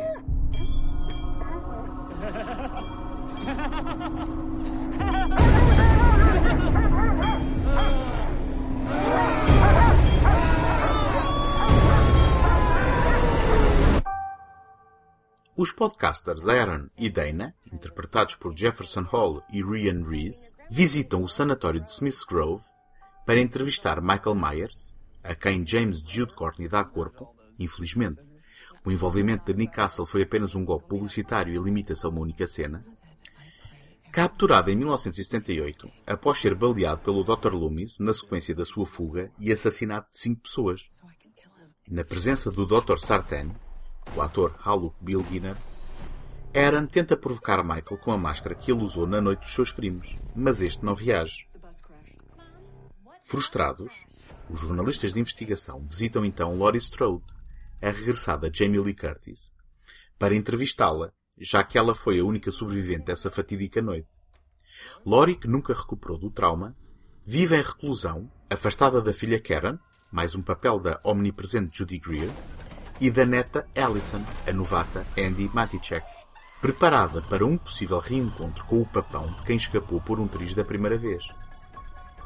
Os 15.61 15.73
podcasters 15.73 16.47
Aaron 16.47 16.87
e 16.97 17.09
Dana, 17.09 17.53
interpretados 17.69 18.33
por 18.33 18.57
Jefferson 18.57 19.01
Hall 19.01 19.43
e 19.51 19.61
Ryan 19.61 20.07
Reese, 20.07 20.55
visitam 20.71 21.21
o 21.21 21.27
sanatório 21.27 21.81
de 21.81 21.91
Smith's 21.91 22.23
Grove 22.23 22.63
para 23.25 23.41
entrevistar 23.41 23.99
Michael 23.99 24.35
Myers, 24.35 24.95
a 25.21 25.35
quem 25.35 25.67
James 25.67 25.99
Jude 25.99 26.33
Courtney 26.33 26.69
dá 26.69 26.81
corpo, 26.85 27.35
infelizmente. 27.59 28.21
O 28.85 28.89
envolvimento 28.89 29.51
de 29.51 29.53
Nick 29.53 29.73
Castle 29.73 30.05
foi 30.05 30.21
apenas 30.21 30.55
um 30.55 30.63
golpe 30.63 30.87
publicitário 30.87 31.53
e 31.53 31.61
limita-se 31.61 32.05
a 32.05 32.09
uma 32.09 32.21
única 32.21 32.47
cena. 32.47 32.85
Capturado 34.13 34.71
em 34.71 34.77
1978, 34.77 35.91
após 36.07 36.39
ser 36.39 36.55
baleado 36.55 37.01
pelo 37.01 37.21
Dr. 37.21 37.53
Loomis 37.53 37.99
na 37.99 38.13
sequência 38.13 38.55
da 38.55 38.63
sua 38.63 38.85
fuga 38.85 39.29
e 39.37 39.51
assassinato 39.51 40.09
de 40.09 40.19
cinco 40.19 40.43
pessoas. 40.43 40.89
Na 41.85 42.05
presença 42.05 42.49
do 42.49 42.65
Dr. 42.65 42.97
Sartain, 42.99 43.53
o 44.15 44.21
ator 44.21 44.55
Haluk 44.63 44.95
Bilginer, 45.01 45.55
Aaron 46.53 46.87
tenta 46.87 47.15
provocar 47.15 47.63
Michael 47.63 47.99
com 48.01 48.11
a 48.11 48.17
máscara 48.17 48.55
que 48.55 48.71
ele 48.71 48.83
usou 48.83 49.05
na 49.05 49.21
noite 49.21 49.41
dos 49.41 49.53
seus 49.53 49.71
crimes, 49.71 50.15
mas 50.35 50.61
este 50.61 50.83
não 50.83 50.95
reage. 50.95 51.47
Frustrados, 53.25 53.93
os 54.49 54.59
jornalistas 54.59 55.13
de 55.13 55.19
investigação 55.19 55.85
visitam 55.87 56.25
então 56.25 56.57
Laurie 56.57 56.79
Strode, 56.79 57.23
a 57.81 57.91
regressada 57.91 58.49
Jamie 58.51 58.79
Lee 58.79 58.95
Curtis, 58.95 59.51
para 60.17 60.33
entrevistá-la, 60.33 61.11
já 61.39 61.63
que 61.63 61.77
ela 61.77 61.93
foi 61.93 62.19
a 62.19 62.25
única 62.25 62.51
sobrevivente 62.51 63.05
dessa 63.05 63.29
fatídica 63.29 63.81
noite. 63.81 64.09
Laurie, 65.05 65.37
que 65.37 65.47
nunca 65.47 65.73
recuperou 65.73 66.17
do 66.17 66.31
trauma, 66.31 66.75
vive 67.23 67.55
em 67.55 67.61
reclusão, 67.61 68.29
afastada 68.49 69.01
da 69.01 69.13
filha 69.13 69.39
Karen, 69.39 69.77
mais 70.11 70.33
um 70.33 70.41
papel 70.41 70.79
da 70.79 70.99
omnipresente 71.03 71.77
Judy 71.77 71.99
Greer, 71.99 72.31
e 72.99 73.09
da 73.09 73.25
neta 73.25 73.67
Allison, 73.75 74.21
a 74.47 74.51
novata 74.51 75.05
Andy 75.17 75.49
Matichek, 75.53 76.05
preparada 76.61 77.21
para 77.21 77.45
um 77.45 77.57
possível 77.57 77.99
reencontro 77.99 78.65
com 78.65 78.81
o 78.81 78.85
papão 78.85 79.27
de 79.27 79.43
quem 79.43 79.55
escapou 79.55 80.01
por 80.01 80.19
um 80.19 80.27
triz 80.27 80.53
da 80.53 80.65
primeira 80.65 80.97
vez. 80.97 81.33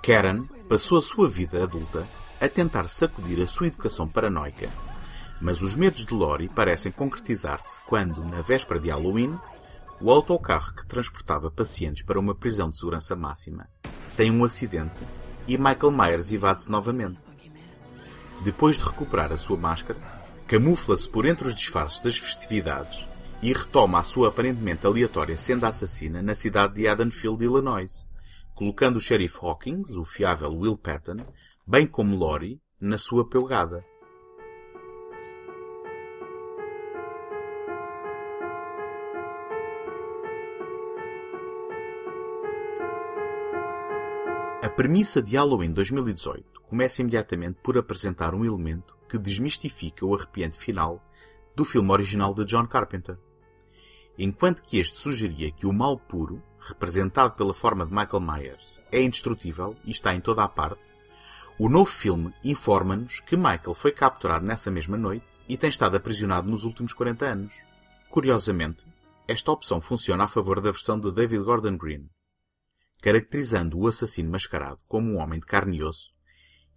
Karen 0.02 0.46
passou 0.68 0.98
a 0.98 1.02
sua 1.02 1.30
vida 1.30 1.64
adulta 1.64 2.06
a 2.42 2.50
tentar 2.50 2.88
sacudir 2.88 3.42
a 3.42 3.48
sua 3.48 3.68
educação 3.68 4.08
paranoica, 4.08 4.70
mas 5.40 5.62
os 5.62 5.76
medos 5.76 6.06
de 6.06 6.14
Lori 6.14 6.50
parecem 6.50 6.92
concretizar-se 6.92 7.80
quando, 7.86 8.24
na 8.26 8.42
véspera 8.42 8.80
de 8.80 8.90
Halloween, 8.90 9.40
o 10.02 10.12
autocarro 10.12 10.74
que 10.74 10.86
transportava 10.86 11.52
pacientes 11.52 12.04
para 12.04 12.20
uma 12.20 12.36
prisão 12.36 12.70
de 12.70 12.78
segurança 12.78 13.16
máxima 13.16 13.70
tem 14.18 14.32
um 14.32 14.44
acidente 14.44 15.06
e 15.48 15.58
Michael 15.58 15.92
Myers 15.92 16.32
evade-se 16.32 16.70
novamente. 16.70 17.20
Depois 18.44 18.78
de 18.78 18.84
recuperar 18.84 19.32
a 19.32 19.38
sua 19.38 19.58
máscara, 19.58 20.00
camufla-se 20.54 21.10
por 21.10 21.26
entre 21.26 21.48
os 21.48 21.56
disfarces 21.56 22.00
das 22.00 22.16
festividades 22.16 23.08
e 23.42 23.52
retoma 23.52 24.00
a 24.00 24.04
sua 24.04 24.28
aparentemente 24.28 24.86
aleatória 24.86 25.36
senda 25.36 25.68
assassina 25.68 26.22
na 26.22 26.36
cidade 26.36 26.76
de 26.76 26.88
Haddonfield, 26.88 27.44
Illinois, 27.44 28.06
colocando 28.54 28.98
o 28.98 29.02
xerife 29.02 29.40
Hawkins, 29.42 29.90
o 29.96 30.06
fiável 30.06 30.56
Will 30.56 30.78
Patton, 30.78 31.26
bem 31.66 31.88
como 31.88 32.16
Laurie, 32.16 32.62
na 32.80 33.00
sua 33.00 33.28
pelgada. 33.28 33.84
premissa 44.76 45.22
de 45.22 45.36
Halloween 45.36 45.72
2018 45.72 46.62
começa 46.62 47.02
imediatamente 47.02 47.60
por 47.62 47.78
apresentar 47.78 48.34
um 48.34 48.44
elemento 48.44 48.98
que 49.14 49.20
desmistifica 49.20 50.04
o 50.04 50.16
arrepiante 50.16 50.58
final 50.58 51.00
do 51.56 51.64
filme 51.64 51.92
original 51.92 52.34
de 52.34 52.46
John 52.46 52.66
Carpenter. 52.66 53.16
Enquanto 54.18 54.64
que 54.64 54.80
este 54.80 54.98
sugeria 54.98 55.52
que 55.52 55.68
o 55.68 55.72
mal 55.72 56.00
puro, 56.00 56.42
representado 56.60 57.36
pela 57.36 57.54
forma 57.54 57.86
de 57.86 57.94
Michael 57.94 58.20
Myers, 58.20 58.82
é 58.92 59.04
indestrutível 59.04 59.76
e 59.86 59.92
está 59.92 60.16
em 60.16 60.20
toda 60.20 60.44
a 60.44 60.48
parte, 60.48 60.82
o 61.60 61.70
novo 61.70 61.92
filme 61.92 62.34
informa-nos 62.44 63.20
que 63.20 63.38
Michael 63.38 63.76
foi 63.76 63.92
capturado 63.92 64.48
nessa 64.48 64.72
mesma 64.72 64.98
noite 64.98 65.28
e 65.48 65.58
tem 65.58 65.70
estado 65.70 65.96
aprisionado 65.96 66.50
nos 66.50 66.64
últimos 66.64 66.92
40 66.92 67.24
anos. 67.24 67.54
Curiosamente, 68.10 68.84
esta 69.28 69.52
opção 69.52 69.80
funciona 69.80 70.24
a 70.24 70.28
favor 70.28 70.60
da 70.60 70.72
versão 70.72 71.00
de 71.00 71.12
David 71.12 71.44
Gordon 71.44 71.78
Green, 71.78 72.10
caracterizando 73.00 73.78
o 73.78 73.88
assassino 73.88 74.32
mascarado 74.32 74.80
como 74.88 75.12
um 75.12 75.18
homem 75.20 75.40
de 75.40 75.46
carne 75.46 75.78
e 75.78 75.84
osso 75.84 76.13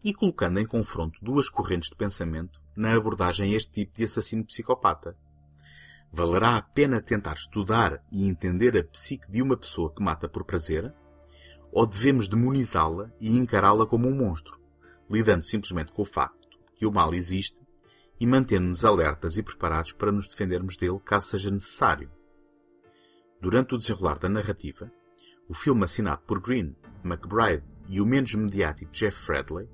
e 0.06 0.14
colocando 0.14 0.60
em 0.60 0.64
confronto 0.64 1.18
duas 1.20 1.50
correntes 1.50 1.90
de 1.90 1.96
pensamento 1.96 2.60
na 2.76 2.94
abordagem 2.94 3.52
a 3.52 3.56
este 3.56 3.72
tipo 3.72 3.92
de 3.92 4.04
assassino 4.04 4.44
psicopata. 4.44 5.16
Valerá 6.12 6.56
a 6.56 6.62
pena 6.62 7.02
tentar 7.02 7.32
estudar 7.32 8.00
e 8.12 8.24
entender 8.24 8.78
a 8.78 8.84
psique 8.84 9.28
de 9.28 9.42
uma 9.42 9.56
pessoa 9.56 9.92
que 9.92 10.00
mata 10.00 10.28
por 10.28 10.44
prazer? 10.44 10.94
Ou 11.72 11.84
devemos 11.84 12.28
demonizá-la 12.28 13.10
e 13.20 13.36
encará-la 13.36 13.84
como 13.84 14.06
um 14.06 14.14
monstro, 14.14 14.60
lidando 15.10 15.44
simplesmente 15.44 15.90
com 15.90 16.02
o 16.02 16.06
facto 16.06 16.56
que 16.76 16.86
o 16.86 16.92
mal 16.92 17.12
existe 17.12 17.60
e 18.20 18.28
mantendo-nos 18.28 18.84
alertas 18.84 19.36
e 19.36 19.42
preparados 19.42 19.90
para 19.90 20.12
nos 20.12 20.28
defendermos 20.28 20.76
dele 20.76 21.00
caso 21.04 21.30
seja 21.30 21.50
necessário? 21.50 22.08
Durante 23.40 23.74
o 23.74 23.76
desenrolar 23.76 24.20
da 24.20 24.28
narrativa, 24.28 24.88
o 25.48 25.54
filme 25.54 25.82
assinado 25.82 26.22
por 26.22 26.38
Green, 26.38 26.76
McBride 27.02 27.64
e 27.88 28.00
o 28.00 28.06
menos 28.06 28.32
mediático 28.36 28.92
Jeff 28.92 29.18
Fredley 29.18 29.68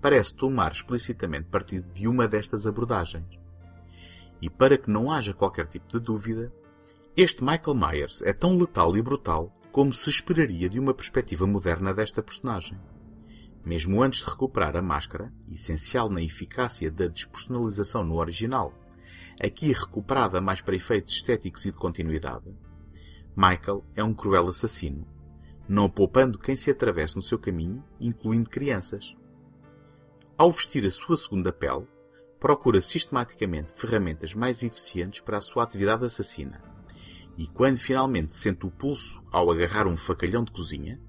parece 0.00 0.34
tomar 0.34 0.72
explicitamente 0.72 1.48
partido 1.48 1.92
de 1.92 2.06
uma 2.06 2.28
destas 2.28 2.66
abordagens. 2.66 3.38
E 4.40 4.50
para 4.50 4.76
que 4.76 4.90
não 4.90 5.10
haja 5.10 5.32
qualquer 5.32 5.66
tipo 5.66 5.88
de 5.88 5.98
dúvida, 5.98 6.52
este 7.16 7.42
Michael 7.42 7.74
Myers 7.74 8.22
é 8.22 8.32
tão 8.32 8.56
letal 8.56 8.96
e 8.96 9.02
brutal 9.02 9.52
como 9.72 9.92
se 9.92 10.10
esperaria 10.10 10.68
de 10.68 10.78
uma 10.78 10.94
perspectiva 10.94 11.46
moderna 11.46 11.92
desta 11.92 12.22
personagem. 12.22 12.78
Mesmo 13.64 14.02
antes 14.02 14.20
de 14.20 14.30
recuperar 14.30 14.76
a 14.76 14.82
máscara, 14.82 15.32
essencial 15.50 16.08
na 16.08 16.22
eficácia 16.22 16.90
da 16.90 17.08
despersonalização 17.08 18.04
no 18.04 18.16
original, 18.16 18.72
aqui 19.42 19.72
recuperada 19.72 20.40
mais 20.40 20.60
para 20.60 20.76
efeitos 20.76 21.14
estéticos 21.14 21.64
e 21.64 21.72
de 21.72 21.76
continuidade, 21.76 22.54
Michael 23.36 23.84
é 23.94 24.02
um 24.02 24.14
cruel 24.14 24.48
assassino, 24.48 25.06
não 25.68 25.90
poupando 25.90 26.38
quem 26.38 26.56
se 26.56 26.70
atravessa 26.70 27.16
no 27.16 27.22
seu 27.22 27.38
caminho, 27.38 27.84
incluindo 28.00 28.48
crianças. 28.48 29.14
Ao 30.38 30.50
vestir 30.50 30.84
a 30.84 30.90
sua 30.90 31.16
segunda 31.16 31.50
pele, 31.50 31.86
procura 32.38 32.82
sistematicamente 32.82 33.72
ferramentas 33.74 34.34
mais 34.34 34.62
eficientes 34.62 35.20
para 35.20 35.38
a 35.38 35.40
sua 35.40 35.62
atividade 35.62 36.04
assassina. 36.04 36.60
E 37.38 37.46
quando 37.46 37.78
finalmente 37.78 38.36
sente 38.36 38.66
o 38.66 38.70
pulso 38.70 39.22
ao 39.32 39.50
agarrar 39.50 39.86
um 39.86 39.96
facalhão 39.96 40.44
de 40.44 40.52
cozinha, 40.52 41.00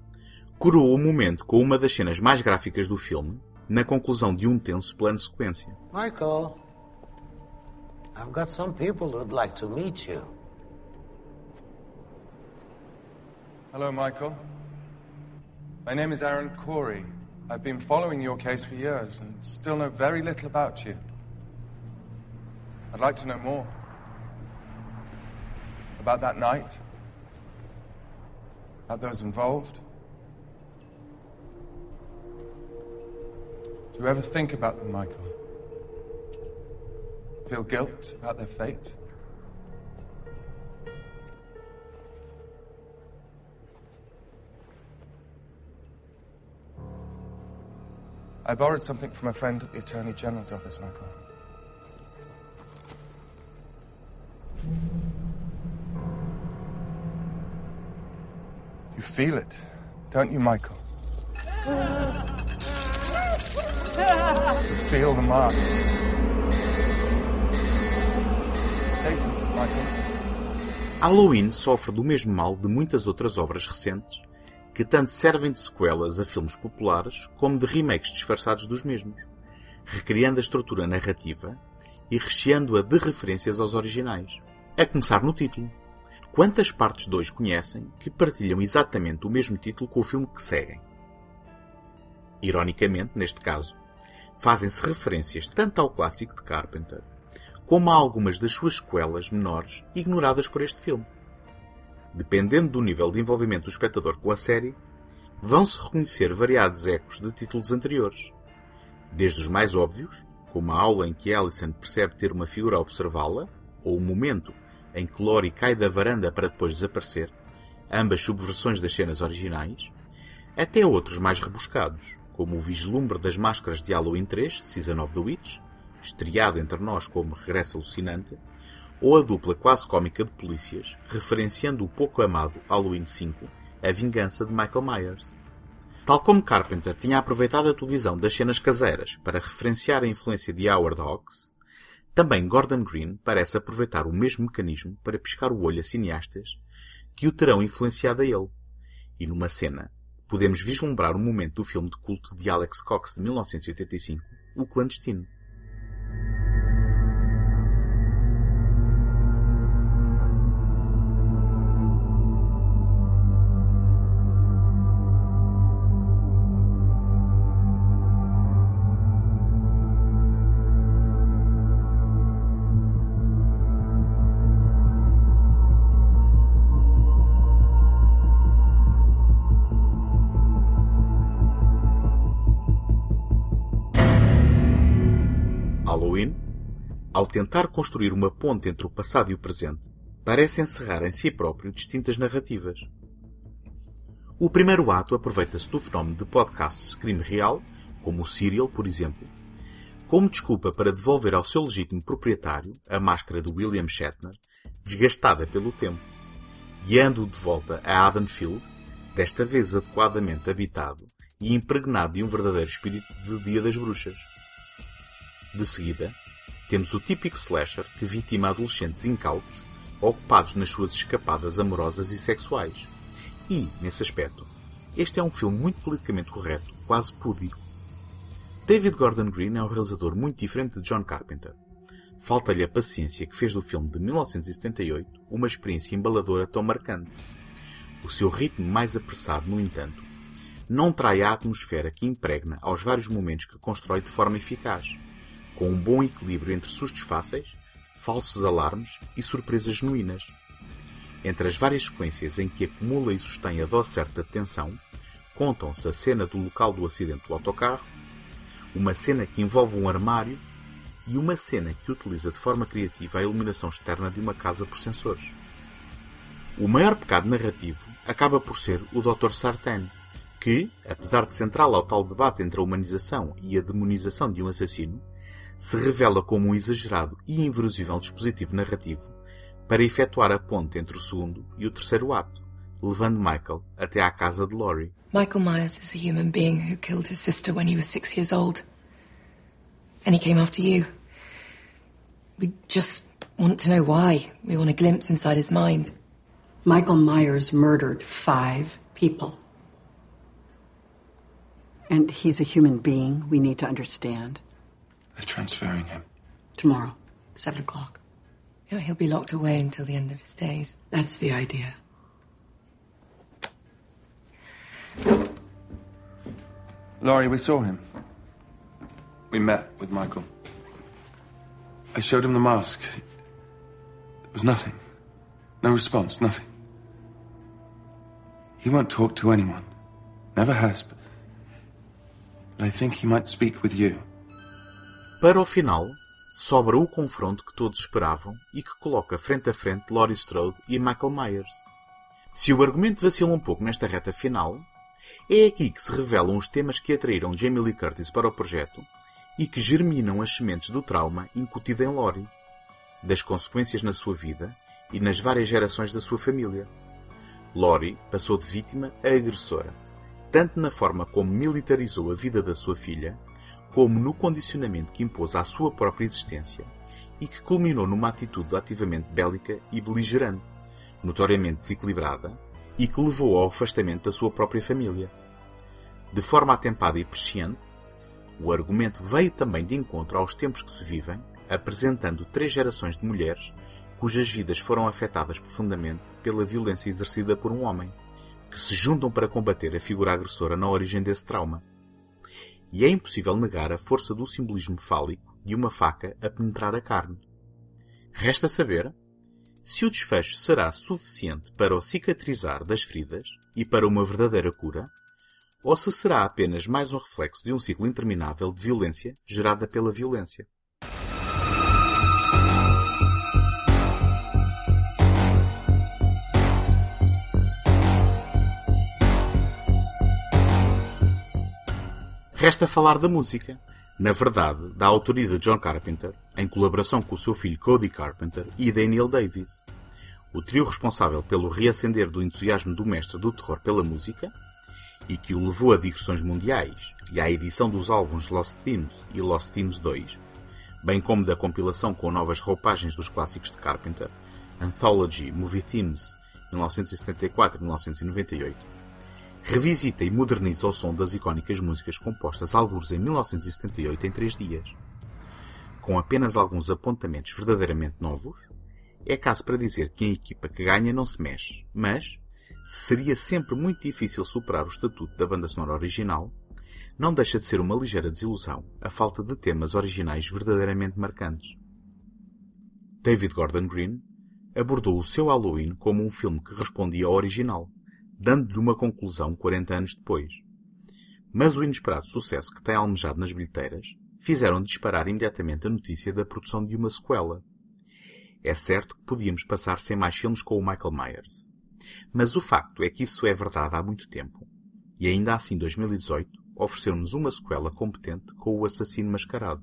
coroa 0.58 0.94
o 0.94 0.98
momento 0.98 1.44
com 1.44 1.60
uma 1.60 1.78
das 1.78 1.94
cenas 1.94 2.18
mais 2.18 2.40
gráficas 2.40 2.88
do 2.88 2.96
filme, 2.96 3.38
na 3.68 3.84
conclusão 3.84 4.34
de 4.34 4.46
um 4.46 4.58
tenso 4.58 4.96
plano 4.96 5.18
sequência. 5.18 5.76
Michael, 5.92 6.56
I've 8.16 8.32
got 8.32 8.50
some 8.50 8.72
people 8.72 9.08
who'd 9.08 9.30
like 9.30 9.54
to 9.56 9.68
meet 9.68 10.08
you. 10.10 10.22
Hello, 13.74 13.92
Michael. 13.92 14.34
My 15.84 15.94
name 15.94 16.14
is 16.14 16.22
Aaron 16.22 16.48
Corey. 16.64 17.04
I've 17.50 17.62
been 17.62 17.80
following 17.80 18.20
your 18.20 18.36
case 18.36 18.62
for 18.62 18.74
years 18.74 19.20
and 19.20 19.34
still 19.40 19.78
know 19.78 19.88
very 19.88 20.20
little 20.20 20.46
about 20.46 20.84
you. 20.84 20.98
I'd 22.92 23.00
like 23.00 23.16
to 23.16 23.26
know 23.26 23.38
more. 23.38 23.66
About 25.98 26.20
that 26.20 26.36
night? 26.36 26.76
About 28.84 29.00
those 29.00 29.22
involved? 29.22 29.80
Do 33.94 34.00
you 34.00 34.06
ever 34.06 34.20
think 34.20 34.52
about 34.52 34.78
them, 34.78 34.92
Michael? 34.92 35.14
Feel 37.48 37.62
guilt 37.62 38.14
about 38.20 38.36
their 38.36 38.46
fate? 38.46 38.92
I 48.48 48.54
borrowed 48.54 48.82
something 48.82 49.10
from 49.10 49.28
a 49.28 49.32
friend 49.34 49.62
at 49.62 49.70
the 49.72 49.78
Attorney 49.78 50.14
General's 50.14 50.52
office, 50.52 50.80
Michael. 50.80 51.06
You 58.96 59.02
feel 59.02 59.36
it, 59.36 59.54
don't 60.10 60.32
you, 60.32 60.40
Michael? 60.40 60.78
You 61.66 61.74
feel 64.88 65.14
the 65.14 65.20
marks. 65.20 65.54
Michael. 69.54 69.82
Halloween 71.00 71.52
sofre 71.52 71.92
do 71.92 72.02
mesmo 72.02 72.32
mal 72.32 72.56
de 72.56 72.68
muitas 72.68 73.06
outras 73.06 73.36
obras 73.36 73.66
recentes 73.66 74.22
que 74.78 74.84
tanto 74.84 75.10
servem 75.10 75.50
de 75.50 75.58
sequelas 75.58 76.20
a 76.20 76.24
filmes 76.24 76.54
populares 76.54 77.28
como 77.36 77.58
de 77.58 77.66
remakes 77.66 78.12
disfarçados 78.12 78.64
dos 78.64 78.84
mesmos, 78.84 79.26
recriando 79.84 80.38
a 80.38 80.40
estrutura 80.40 80.86
narrativa 80.86 81.58
e 82.08 82.16
recheando-a 82.16 82.80
de 82.80 82.96
referências 82.96 83.58
aos 83.58 83.74
originais. 83.74 84.40
A 84.76 84.86
começar 84.86 85.20
no 85.24 85.32
título. 85.32 85.68
Quantas 86.30 86.70
partes 86.70 87.08
dois 87.08 87.28
conhecem 87.28 87.92
que 87.98 88.08
partilham 88.08 88.62
exatamente 88.62 89.26
o 89.26 89.30
mesmo 89.30 89.56
título 89.56 89.90
com 89.90 89.98
o 89.98 90.04
filme 90.04 90.28
que 90.28 90.40
seguem? 90.40 90.80
Ironicamente, 92.40 93.10
neste 93.16 93.40
caso, 93.40 93.74
fazem-se 94.38 94.80
referências 94.86 95.48
tanto 95.48 95.80
ao 95.80 95.90
clássico 95.90 96.36
de 96.36 96.44
Carpenter 96.44 97.02
como 97.66 97.90
a 97.90 97.94
algumas 97.94 98.38
das 98.38 98.52
suas 98.52 98.76
sequelas 98.76 99.28
menores 99.28 99.84
ignoradas 99.92 100.46
por 100.46 100.62
este 100.62 100.80
filme. 100.80 101.04
Dependendo 102.14 102.70
do 102.72 102.82
nível 102.82 103.10
de 103.10 103.20
envolvimento 103.20 103.64
do 103.64 103.70
espectador 103.70 104.18
com 104.18 104.30
a 104.30 104.36
série, 104.36 104.74
vão-se 105.40 105.80
reconhecer 105.80 106.34
variados 106.34 106.86
ecos 106.86 107.20
de 107.20 107.30
títulos 107.30 107.70
anteriores, 107.70 108.32
desde 109.12 109.40
os 109.40 109.48
mais 109.48 109.74
óbvios, 109.74 110.24
como 110.52 110.72
a 110.72 110.80
aula 110.80 111.06
em 111.06 111.12
que 111.12 111.32
Allison 111.32 111.70
percebe 111.72 112.16
ter 112.16 112.32
uma 112.32 112.46
figura 112.46 112.76
a 112.76 112.80
observá-la, 112.80 113.48
ou 113.84 113.96
o 113.96 114.00
momento 114.00 114.52
em 114.94 115.06
que 115.06 115.22
Lori 115.22 115.50
cai 115.50 115.74
da 115.74 115.88
varanda 115.88 116.32
para 116.32 116.48
depois 116.48 116.74
desaparecer, 116.74 117.30
ambas 117.90 118.20
subversões 118.20 118.80
das 118.80 118.92
cenas 118.92 119.20
originais, 119.20 119.92
até 120.56 120.84
outros 120.84 121.18
mais 121.18 121.38
rebuscados, 121.40 122.18
como 122.32 122.56
o 122.56 122.60
vislumbre 122.60 123.18
das 123.18 123.36
máscaras 123.36 123.82
de 123.82 123.92
Halloween 123.92 124.24
3, 124.24 124.64
Season 124.64 125.00
of 125.00 125.14
the 125.14 125.20
Witch, 125.20 125.58
estreado 126.02 126.58
entre 126.58 126.82
nós 126.82 127.06
como 127.06 127.34
regresso 127.34 127.76
alucinante, 127.76 128.36
ou 129.00 129.16
a 129.16 129.22
dupla 129.22 129.54
quase 129.54 129.86
cómica 129.86 130.24
de 130.24 130.30
polícias, 130.32 130.96
referenciando 131.08 131.84
o 131.84 131.88
pouco 131.88 132.22
amado 132.22 132.60
Halloween 132.68 133.06
5, 133.06 133.48
A 133.82 133.92
Vingança 133.92 134.44
de 134.44 134.52
Michael 134.52 134.82
Myers. 134.82 135.32
Tal 136.04 136.20
como 136.20 136.42
Carpenter 136.42 136.94
tinha 136.94 137.18
aproveitado 137.18 137.68
a 137.68 137.74
televisão 137.74 138.16
das 138.16 138.34
cenas 138.34 138.58
caseiras 138.58 139.16
para 139.22 139.38
referenciar 139.38 140.02
a 140.02 140.08
influência 140.08 140.52
de 140.52 140.68
Howard 140.68 141.00
Hawks, 141.00 141.48
também 142.18 142.48
Gordon 142.48 142.82
Green 142.82 143.16
parece 143.22 143.56
aproveitar 143.56 144.04
o 144.04 144.12
mesmo 144.12 144.46
mecanismo 144.46 144.96
para 145.04 145.20
piscar 145.20 145.52
o 145.52 145.62
olho 145.62 145.78
a 145.78 145.84
cineastas 145.84 146.58
que 147.14 147.28
o 147.28 147.32
terão 147.32 147.62
influenciado 147.62 148.22
a 148.22 148.24
ele. 148.24 148.48
E 149.20 149.24
numa 149.24 149.48
cena, 149.48 149.88
podemos 150.26 150.60
vislumbrar 150.60 151.14
um 151.14 151.24
momento 151.24 151.54
do 151.54 151.64
filme 151.64 151.88
de 151.88 151.96
culto 151.98 152.36
de 152.36 152.50
Alex 152.50 152.82
Cox 152.82 153.14
de 153.14 153.22
1985, 153.22 154.20
O 154.56 154.66
Clandestino. 154.66 155.24
Ao 187.18 187.26
tentar 187.26 187.66
construir 187.66 188.12
uma 188.12 188.30
ponte 188.30 188.68
entre 188.68 188.86
o 188.86 188.90
passado 188.90 189.32
e 189.32 189.34
o 189.34 189.38
presente, 189.38 189.80
parece 190.24 190.60
encerrar 190.60 191.04
em 191.04 191.12
si 191.12 191.32
próprio 191.32 191.72
distintas 191.72 192.16
narrativas. 192.16 192.78
O 194.38 194.48
primeiro 194.48 194.88
ato 194.92 195.16
aproveita-se 195.16 195.68
do 195.68 195.80
fenómeno 195.80 196.14
de 196.14 196.24
podcasts 196.24 196.90
de 196.90 196.96
crime 196.96 197.20
real, 197.20 197.60
como 198.04 198.22
o 198.22 198.26
Serial, 198.26 198.68
por 198.68 198.86
exemplo, 198.86 199.26
como 200.06 200.30
desculpa 200.30 200.70
para 200.70 200.92
devolver 200.92 201.34
ao 201.34 201.42
seu 201.42 201.62
legítimo 201.62 202.00
proprietário 202.04 202.72
a 202.88 203.00
máscara 203.00 203.42
de 203.42 203.52
William 203.52 203.88
Shatner, 203.88 204.34
desgastada 204.84 205.44
pelo 205.44 205.72
tempo, 205.72 205.98
guiando-o 206.86 207.26
de 207.26 207.36
volta 207.36 207.80
a 207.82 208.06
Haddonfield, 208.06 208.62
desta 209.16 209.44
vez 209.44 209.74
adequadamente 209.74 210.48
habitado 210.48 211.04
e 211.40 211.52
impregnado 211.52 212.12
de 212.12 212.22
um 212.22 212.28
verdadeiro 212.28 212.70
espírito 212.70 213.12
de 213.24 213.42
Dia 213.42 213.60
das 213.60 213.76
Bruxas. 213.76 214.16
De 215.52 215.66
seguida, 215.66 216.14
temos 216.68 216.92
o 216.92 217.00
típico 217.00 217.36
slasher 217.36 217.86
que 217.98 218.04
vitima 218.04 218.50
adolescentes 218.50 219.06
incautos, 219.06 219.64
ocupados 220.00 220.54
nas 220.54 220.68
suas 220.68 220.92
escapadas 220.92 221.58
amorosas 221.58 222.12
e 222.12 222.18
sexuais. 222.18 222.86
E, 223.48 223.68
nesse 223.80 224.02
aspecto, 224.02 224.46
este 224.96 225.18
é 225.18 225.22
um 225.22 225.30
filme 225.30 225.58
muito 225.58 225.80
politicamente 225.80 226.30
correto, 226.30 226.74
quase 226.86 227.12
púdico. 227.14 227.58
David 228.66 228.96
Gordon 228.96 229.30
Green 229.30 229.56
é 229.56 229.62
um 229.62 229.66
realizador 229.66 230.14
muito 230.14 230.38
diferente 230.38 230.78
de 230.78 230.86
John 230.86 231.02
Carpenter. 231.02 231.54
Falta-lhe 232.18 232.62
a 232.62 232.68
paciência 232.68 233.26
que 233.26 233.36
fez 233.36 233.54
do 233.54 233.62
filme 233.62 233.88
de 233.88 233.98
1978 233.98 235.08
uma 235.30 235.46
experiência 235.46 235.94
embaladora 235.94 236.46
tão 236.46 236.62
marcante. 236.62 237.10
O 238.04 238.10
seu 238.10 238.28
ritmo 238.28 238.66
mais 238.66 238.94
apressado, 238.94 239.48
no 239.48 239.58
entanto, 239.58 240.02
não 240.68 240.92
trai 240.92 241.22
a 241.22 241.32
atmosfera 241.32 241.90
que 241.90 242.04
impregna 242.04 242.58
aos 242.60 242.82
vários 242.82 243.08
momentos 243.08 243.46
que 243.46 243.58
constrói 243.58 244.02
de 244.02 244.10
forma 244.10 244.36
eficaz, 244.36 244.98
com 245.58 245.68
um 245.68 245.76
bom 245.76 246.04
equilíbrio 246.04 246.54
entre 246.54 246.70
sustos 246.70 247.00
fáceis, 247.00 247.56
falsos 247.96 248.44
alarmes 248.44 249.00
e 249.16 249.22
surpresas 249.24 249.74
genuínas. 249.74 250.32
Entre 251.24 251.48
as 251.48 251.56
várias 251.56 251.86
sequências 251.86 252.38
em 252.38 252.48
que 252.48 252.66
acumula 252.66 253.12
e 253.12 253.18
sustém 253.18 253.60
a 253.60 253.66
dose 253.66 253.90
certa 253.90 254.22
de 254.22 254.28
tensão, 254.28 254.70
contam-se 255.34 255.88
a 255.88 255.92
cena 255.92 256.26
do 256.26 256.38
local 256.38 256.72
do 256.72 256.86
acidente 256.86 257.26
do 257.26 257.34
autocarro, 257.34 257.84
uma 258.72 258.94
cena 258.94 259.26
que 259.26 259.42
envolve 259.42 259.76
um 259.76 259.88
armário 259.88 260.38
e 261.08 261.18
uma 261.18 261.36
cena 261.36 261.74
que 261.84 261.90
utiliza 261.90 262.30
de 262.30 262.38
forma 262.38 262.64
criativa 262.64 263.18
a 263.18 263.22
iluminação 263.22 263.68
externa 263.68 264.10
de 264.10 264.20
uma 264.20 264.34
casa 264.34 264.64
por 264.64 264.78
sensores. 264.78 265.32
O 266.56 266.68
maior 266.68 266.94
pecado 266.94 267.28
narrativo 267.28 267.84
acaba 268.06 268.38
por 268.38 268.56
ser 268.56 268.80
o 268.92 269.02
Dr. 269.02 269.32
Sartain, 269.32 269.90
que, 270.40 270.70
apesar 270.88 271.26
de 271.26 271.34
central 271.34 271.74
ao 271.74 271.82
tal 271.82 272.04
debate 272.04 272.44
entre 272.44 272.60
a 272.60 272.62
humanização 272.62 273.34
e 273.42 273.58
a 273.58 273.60
demonização 273.60 274.32
de 274.32 274.40
um 274.40 274.46
assassino, 274.46 275.02
se 275.58 275.76
revela 275.76 276.22
como 276.22 276.48
um 276.48 276.54
exagerado 276.54 277.16
e 277.26 277.40
inverosível 277.42 277.98
dispositivo 277.98 278.54
narrativo 278.54 279.02
para 279.66 279.82
efetuar 279.82 280.32
a 280.32 280.38
ponte 280.38 280.78
entre 280.78 280.96
o 280.96 281.00
segundo 281.00 281.44
e 281.58 281.66
o 281.66 281.70
terceiro 281.70 282.12
ato, 282.12 282.42
levando 282.82 283.18
Michael 283.18 283.62
até 283.76 284.00
à 284.00 284.10
casa 284.10 284.46
de 284.46 284.54
Laurie. 284.54 284.92
Michael 285.12 285.44
Myers 285.44 285.78
is 285.78 285.94
a 285.94 285.98
human 285.98 286.30
being 286.30 286.70
who 286.70 286.76
killed 286.76 287.08
his 287.08 287.18
sister 287.18 287.52
when 287.52 287.66
he 287.66 287.76
was 287.76 287.86
six 287.86 288.16
years 288.16 288.32
old. 288.32 288.62
And 290.06 290.14
he 290.14 290.18
came 290.18 290.38
after 290.38 290.62
you. 290.62 290.86
We 292.38 292.52
just 292.68 293.02
want 293.38 293.58
to 293.60 293.70
know 293.70 293.82
why. 293.82 294.30
We 294.44 294.56
want 294.56 294.70
a 294.70 294.74
glimpse 294.74 295.10
inside 295.10 295.36
his 295.36 295.50
mind. 295.50 295.90
Michael 296.64 296.96
Myers 296.96 297.52
murdered 297.52 298.02
five 298.02 298.78
people. 298.94 299.38
And 301.90 302.10
he's 302.10 302.40
a 302.40 302.44
human 302.44 302.78
being 302.78 303.28
we 303.28 303.40
need 303.40 303.58
to 303.58 303.66
understand. 303.66 304.40
They're 305.18 305.26
transferring 305.26 305.84
him. 305.86 306.04
Tomorrow, 306.56 306.94
seven 307.34 307.62
o'clock. 307.62 307.98
You 308.68 308.78
know, 308.78 308.84
he'll 308.84 308.94
be 308.94 309.08
locked 309.08 309.32
away 309.32 309.58
until 309.58 309.84
the 309.84 309.96
end 309.96 310.12
of 310.12 310.20
his 310.20 310.32
days. 310.32 310.76
That's 310.90 311.16
the 311.16 311.32
idea. 311.32 311.74
Laurie, 317.02 317.26
we 317.26 317.38
saw 317.38 317.60
him. 317.60 317.80
We 319.30 319.40
met 319.40 319.68
with 319.80 319.90
Michael. 319.90 320.22
I 321.96 322.00
showed 322.00 322.24
him 322.24 322.32
the 322.32 322.40
mask. 322.40 322.80
It 322.96 324.32
was 324.32 324.44
nothing. 324.44 324.78
No 325.64 325.72
response, 325.72 326.20
nothing. 326.20 326.46
He 328.58 328.70
won't 328.70 328.88
talk 328.88 329.16
to 329.16 329.32
anyone. 329.32 329.64
Never 330.36 330.52
has, 330.52 330.84
but, 330.84 330.98
but 332.56 332.66
I 332.66 332.70
think 332.70 332.94
he 332.94 333.08
might 333.08 333.28
speak 333.28 333.64
with 333.64 333.74
you. 333.74 334.00
Para 335.20 335.40
o 335.40 335.44
final, 335.44 335.90
sobra 336.36 336.78
o 336.78 336.86
confronto 336.86 337.44
que 337.44 337.52
todos 337.52 337.80
esperavam 337.80 338.38
e 338.54 338.62
que 338.62 338.78
coloca 338.78 339.18
frente 339.18 339.50
a 339.50 339.54
frente 339.54 339.92
Laurie 339.92 340.14
Strode 340.14 340.56
e 340.68 340.78
Michael 340.78 341.10
Myers. 341.10 341.52
Se 342.32 342.52
o 342.52 342.62
argumento 342.62 343.00
vacila 343.00 343.34
um 343.34 343.38
pouco 343.40 343.64
nesta 343.64 343.88
reta 343.88 344.12
final, 344.12 344.60
é 345.28 345.46
aqui 345.46 345.70
que 345.70 345.82
se 345.82 345.90
revelam 345.90 346.36
os 346.36 346.46
temas 346.46 346.78
que 346.78 346.92
atraíram 346.92 347.36
Jamie 347.36 347.60
Lee 347.60 347.74
Curtis 347.74 348.12
para 348.12 348.28
o 348.28 348.32
projeto 348.32 348.80
e 349.36 349.44
que 349.48 349.60
germinam 349.60 350.22
as 350.22 350.36
sementes 350.36 350.70
do 350.70 350.82
trauma 350.82 351.28
incutido 351.34 351.82
em 351.82 351.92
Laurie, 351.92 352.28
das 353.02 353.20
consequências 353.20 353.82
na 353.82 353.92
sua 353.92 354.14
vida 354.14 354.56
e 354.92 355.00
nas 355.00 355.18
várias 355.18 355.48
gerações 355.48 355.92
da 355.92 356.00
sua 356.00 356.18
família. 356.18 356.68
Laurie 357.56 357.98
passou 358.08 358.38
de 358.38 358.44
vítima 358.44 358.94
a 359.02 359.08
agressora, 359.08 359.74
tanto 360.30 360.60
na 360.60 360.70
forma 360.70 361.04
como 361.04 361.28
militarizou 361.28 362.12
a 362.12 362.14
vida 362.14 362.40
da 362.40 362.54
sua 362.54 362.76
filha, 362.76 363.18
como 363.72 363.98
no 363.98 364.12
condicionamento 364.12 364.92
que 364.92 365.02
impôs 365.02 365.34
à 365.34 365.44
sua 365.44 365.70
própria 365.70 366.06
existência 366.06 366.64
e 367.20 367.26
que 367.26 367.40
culminou 367.42 367.86
numa 367.86 368.08
atitude 368.08 368.54
ativamente 368.56 369.08
bélica 369.10 369.58
e 369.72 369.80
beligerante, 369.80 370.44
notoriamente 371.02 371.58
desequilibrada 371.58 372.38
e 372.78 372.86
que 372.86 373.00
levou 373.00 373.36
ao 373.36 373.48
afastamento 373.48 374.04
da 374.04 374.12
sua 374.12 374.30
própria 374.30 374.62
família. 374.62 375.10
De 376.12 376.22
forma 376.22 376.54
atempada 376.54 376.98
e 376.98 377.04
presciente, 377.04 377.58
o 378.40 378.52
argumento 378.52 379.02
veio 379.02 379.30
também 379.30 379.64
de 379.64 379.74
encontro 379.74 380.16
aos 380.16 380.34
tempos 380.34 380.62
que 380.62 380.70
se 380.70 380.84
vivem, 380.84 381.20
apresentando 381.48 382.24
três 382.24 382.52
gerações 382.52 382.96
de 382.96 383.04
mulheres 383.04 383.52
cujas 383.98 384.30
vidas 384.30 384.60
foram 384.60 384.86
afetadas 384.86 385.40
profundamente 385.40 386.02
pela 386.22 386.44
violência 386.44 386.88
exercida 386.88 387.36
por 387.36 387.50
um 387.50 387.64
homem, 387.64 387.92
que 388.48 388.60
se 388.60 388.74
juntam 388.74 389.10
para 389.10 389.28
combater 389.28 389.74
a 389.74 389.80
figura 389.80 390.12
agressora 390.12 390.56
na 390.56 390.68
origem 390.68 391.02
desse 391.02 391.26
trauma. 391.26 391.62
E 392.70 392.84
é 392.84 392.88
impossível 392.88 393.36
negar 393.36 393.72
a 393.72 393.78
força 393.78 394.14
do 394.14 394.26
simbolismo 394.26 394.80
fálico 394.80 395.38
de 395.44 395.54
uma 395.54 395.70
faca 395.70 396.16
a 396.20 396.28
penetrar 396.28 396.74
a 396.74 396.80
carne. 396.80 397.18
Resta 398.12 398.48
saber 398.48 398.94
se 399.64 399.84
o 399.84 399.90
desfecho 399.90 400.36
será 400.36 400.72
suficiente 400.72 401.52
para 401.52 401.76
o 401.76 401.80
cicatrizar 401.82 402.64
das 402.64 402.82
feridas 402.82 403.28
e 403.54 403.64
para 403.64 403.86
uma 403.86 404.04
verdadeira 404.04 404.50
cura, 404.52 404.86
ou 405.62 405.76
se 405.76 405.92
será 405.92 406.24
apenas 406.24 406.66
mais 406.66 406.92
um 406.92 406.98
reflexo 406.98 407.44
de 407.44 407.52
um 407.52 407.58
ciclo 407.58 407.86
interminável 407.86 408.52
de 408.52 408.62
violência 408.62 409.14
gerada 409.26 409.66
pela 409.66 409.92
violência. 409.92 410.46
Resta 422.40 422.68
falar 422.68 422.98
da 422.98 423.08
música. 423.08 423.58
Na 423.98 424.12
verdade, 424.12 424.68
da 424.76 424.86
autoria 424.86 425.26
de 425.26 425.40
John 425.40 425.58
Carpenter, 425.58 426.12
em 426.36 426.46
colaboração 426.46 427.02
com 427.02 427.16
o 427.16 427.18
seu 427.18 427.34
filho 427.34 427.58
Cody 427.58 427.88
Carpenter 427.88 428.46
e 428.56 428.70
Daniel 428.70 429.08
Davis. 429.08 429.64
O 430.32 430.40
trio 430.40 430.62
responsável 430.62 431.20
pelo 431.20 431.48
reacender 431.48 432.08
do 432.08 432.22
entusiasmo 432.22 432.76
do 432.76 432.86
mestre 432.86 433.20
do 433.20 433.32
terror 433.32 433.58
pela 433.58 433.82
música, 433.82 434.32
e 435.08 435.16
que 435.16 435.34
o 435.34 435.46
levou 435.46 435.72
a 435.72 435.76
digressões 435.76 436.22
mundiais 436.22 436.94
e 437.10 437.20
à 437.20 437.28
edição 437.28 437.68
dos 437.68 437.90
álbuns 437.90 438.28
Lost 438.28 438.56
Themes 438.58 439.04
e 439.12 439.20
Lost 439.20 439.52
Themes 439.52 439.80
2, 439.80 440.16
bem 440.84 441.00
como 441.00 441.26
da 441.26 441.34
compilação 441.34 441.92
com 441.92 442.12
novas 442.12 442.38
roupagens 442.38 442.94
dos 442.94 443.08
clássicos 443.08 443.50
de 443.50 443.58
Carpenter, 443.58 444.08
Anthology 444.60 445.32
Movie 445.32 445.60
Themes 445.60 446.14
1974 446.52 447.58
e 447.58 447.62
1998, 447.62 448.77
revisita 449.48 450.04
e 450.04 450.10
moderniza 450.10 450.66
o 450.66 450.72
som 450.74 450.94
das 450.94 451.14
icónicas 451.14 451.58
músicas 451.58 451.96
compostas 451.96 452.54
alguns 452.54 452.92
em 452.92 452.98
1978 452.98 454.06
em 454.06 454.10
três 454.10 454.36
dias. 454.36 454.76
Com 455.80 455.98
apenas 455.98 456.36
alguns 456.36 456.68
apontamentos 456.68 457.32
verdadeiramente 457.32 457.96
novos, 457.98 458.38
é 459.06 459.16
caso 459.16 459.42
para 459.42 459.56
dizer 459.56 459.94
que 459.94 460.04
a 460.04 460.12
equipa 460.12 460.50
que 460.50 460.66
ganha 460.66 460.92
não 460.92 461.06
se 461.06 461.22
mexe, 461.22 461.66
mas, 461.72 462.18
se 462.66 462.88
seria 462.88 463.16
sempre 463.16 463.54
muito 463.54 463.80
difícil 463.80 464.22
superar 464.22 464.66
o 464.66 464.68
estatuto 464.68 465.16
da 465.16 465.26
banda 465.26 465.48
sonora 465.48 465.72
original, 465.72 466.30
não 466.98 467.14
deixa 467.14 467.38
de 467.38 467.46
ser 467.46 467.58
uma 467.58 467.74
ligeira 467.74 468.10
desilusão 468.10 468.62
a 468.82 468.90
falta 468.90 469.22
de 469.24 469.34
temas 469.34 469.74
originais 469.74 470.28
verdadeiramente 470.28 470.98
marcantes. 470.98 471.56
David 473.00 473.32
Gordon 473.32 473.66
Green 473.66 474.02
abordou 474.54 474.98
o 474.98 475.04
seu 475.04 475.28
Halloween 475.28 475.74
como 475.74 476.04
um 476.04 476.10
filme 476.10 476.38
que 476.44 476.54
respondia 476.54 477.06
ao 477.06 477.14
original, 477.14 477.70
dando-lhe 478.18 478.58
uma 478.58 478.76
conclusão 478.76 479.36
40 479.36 479.74
anos 479.76 479.94
depois. 479.94 480.32
Mas 481.32 481.56
o 481.56 481.62
inesperado 481.62 482.06
sucesso 482.06 482.50
que 482.50 482.62
tem 482.62 482.74
almejado 482.74 483.20
nas 483.20 483.32
bilheteiras 483.32 483.86
fizeram 484.18 484.62
disparar 484.62 485.06
imediatamente 485.06 485.66
a 485.66 485.70
notícia 485.70 486.12
da 486.12 486.24
produção 486.24 486.64
de 486.64 486.74
uma 486.74 486.90
sequela. 486.90 487.42
É 488.42 488.54
certo 488.54 488.96
que 488.96 489.04
podíamos 489.04 489.44
passar 489.44 489.78
sem 489.80 489.96
mais 489.96 490.16
filmes 490.16 490.42
com 490.42 490.56
o 490.56 490.66
Michael 490.66 490.92
Myers. 490.92 491.46
Mas 492.12 492.34
o 492.34 492.40
facto 492.40 492.82
é 492.82 492.90
que 492.90 493.04
isso 493.04 493.26
é 493.26 493.34
verdade 493.34 493.76
há 493.76 493.82
muito 493.82 494.08
tempo. 494.08 494.46
E 494.98 495.06
ainda 495.06 495.34
assim, 495.34 495.56
2018, 495.56 496.28
ofereceu-nos 496.56 497.14
uma 497.14 497.30
sequela 497.30 497.70
competente 497.70 498.34
com 498.34 498.58
o 498.58 498.64
assassino 498.64 499.10
mascarado. 499.10 499.62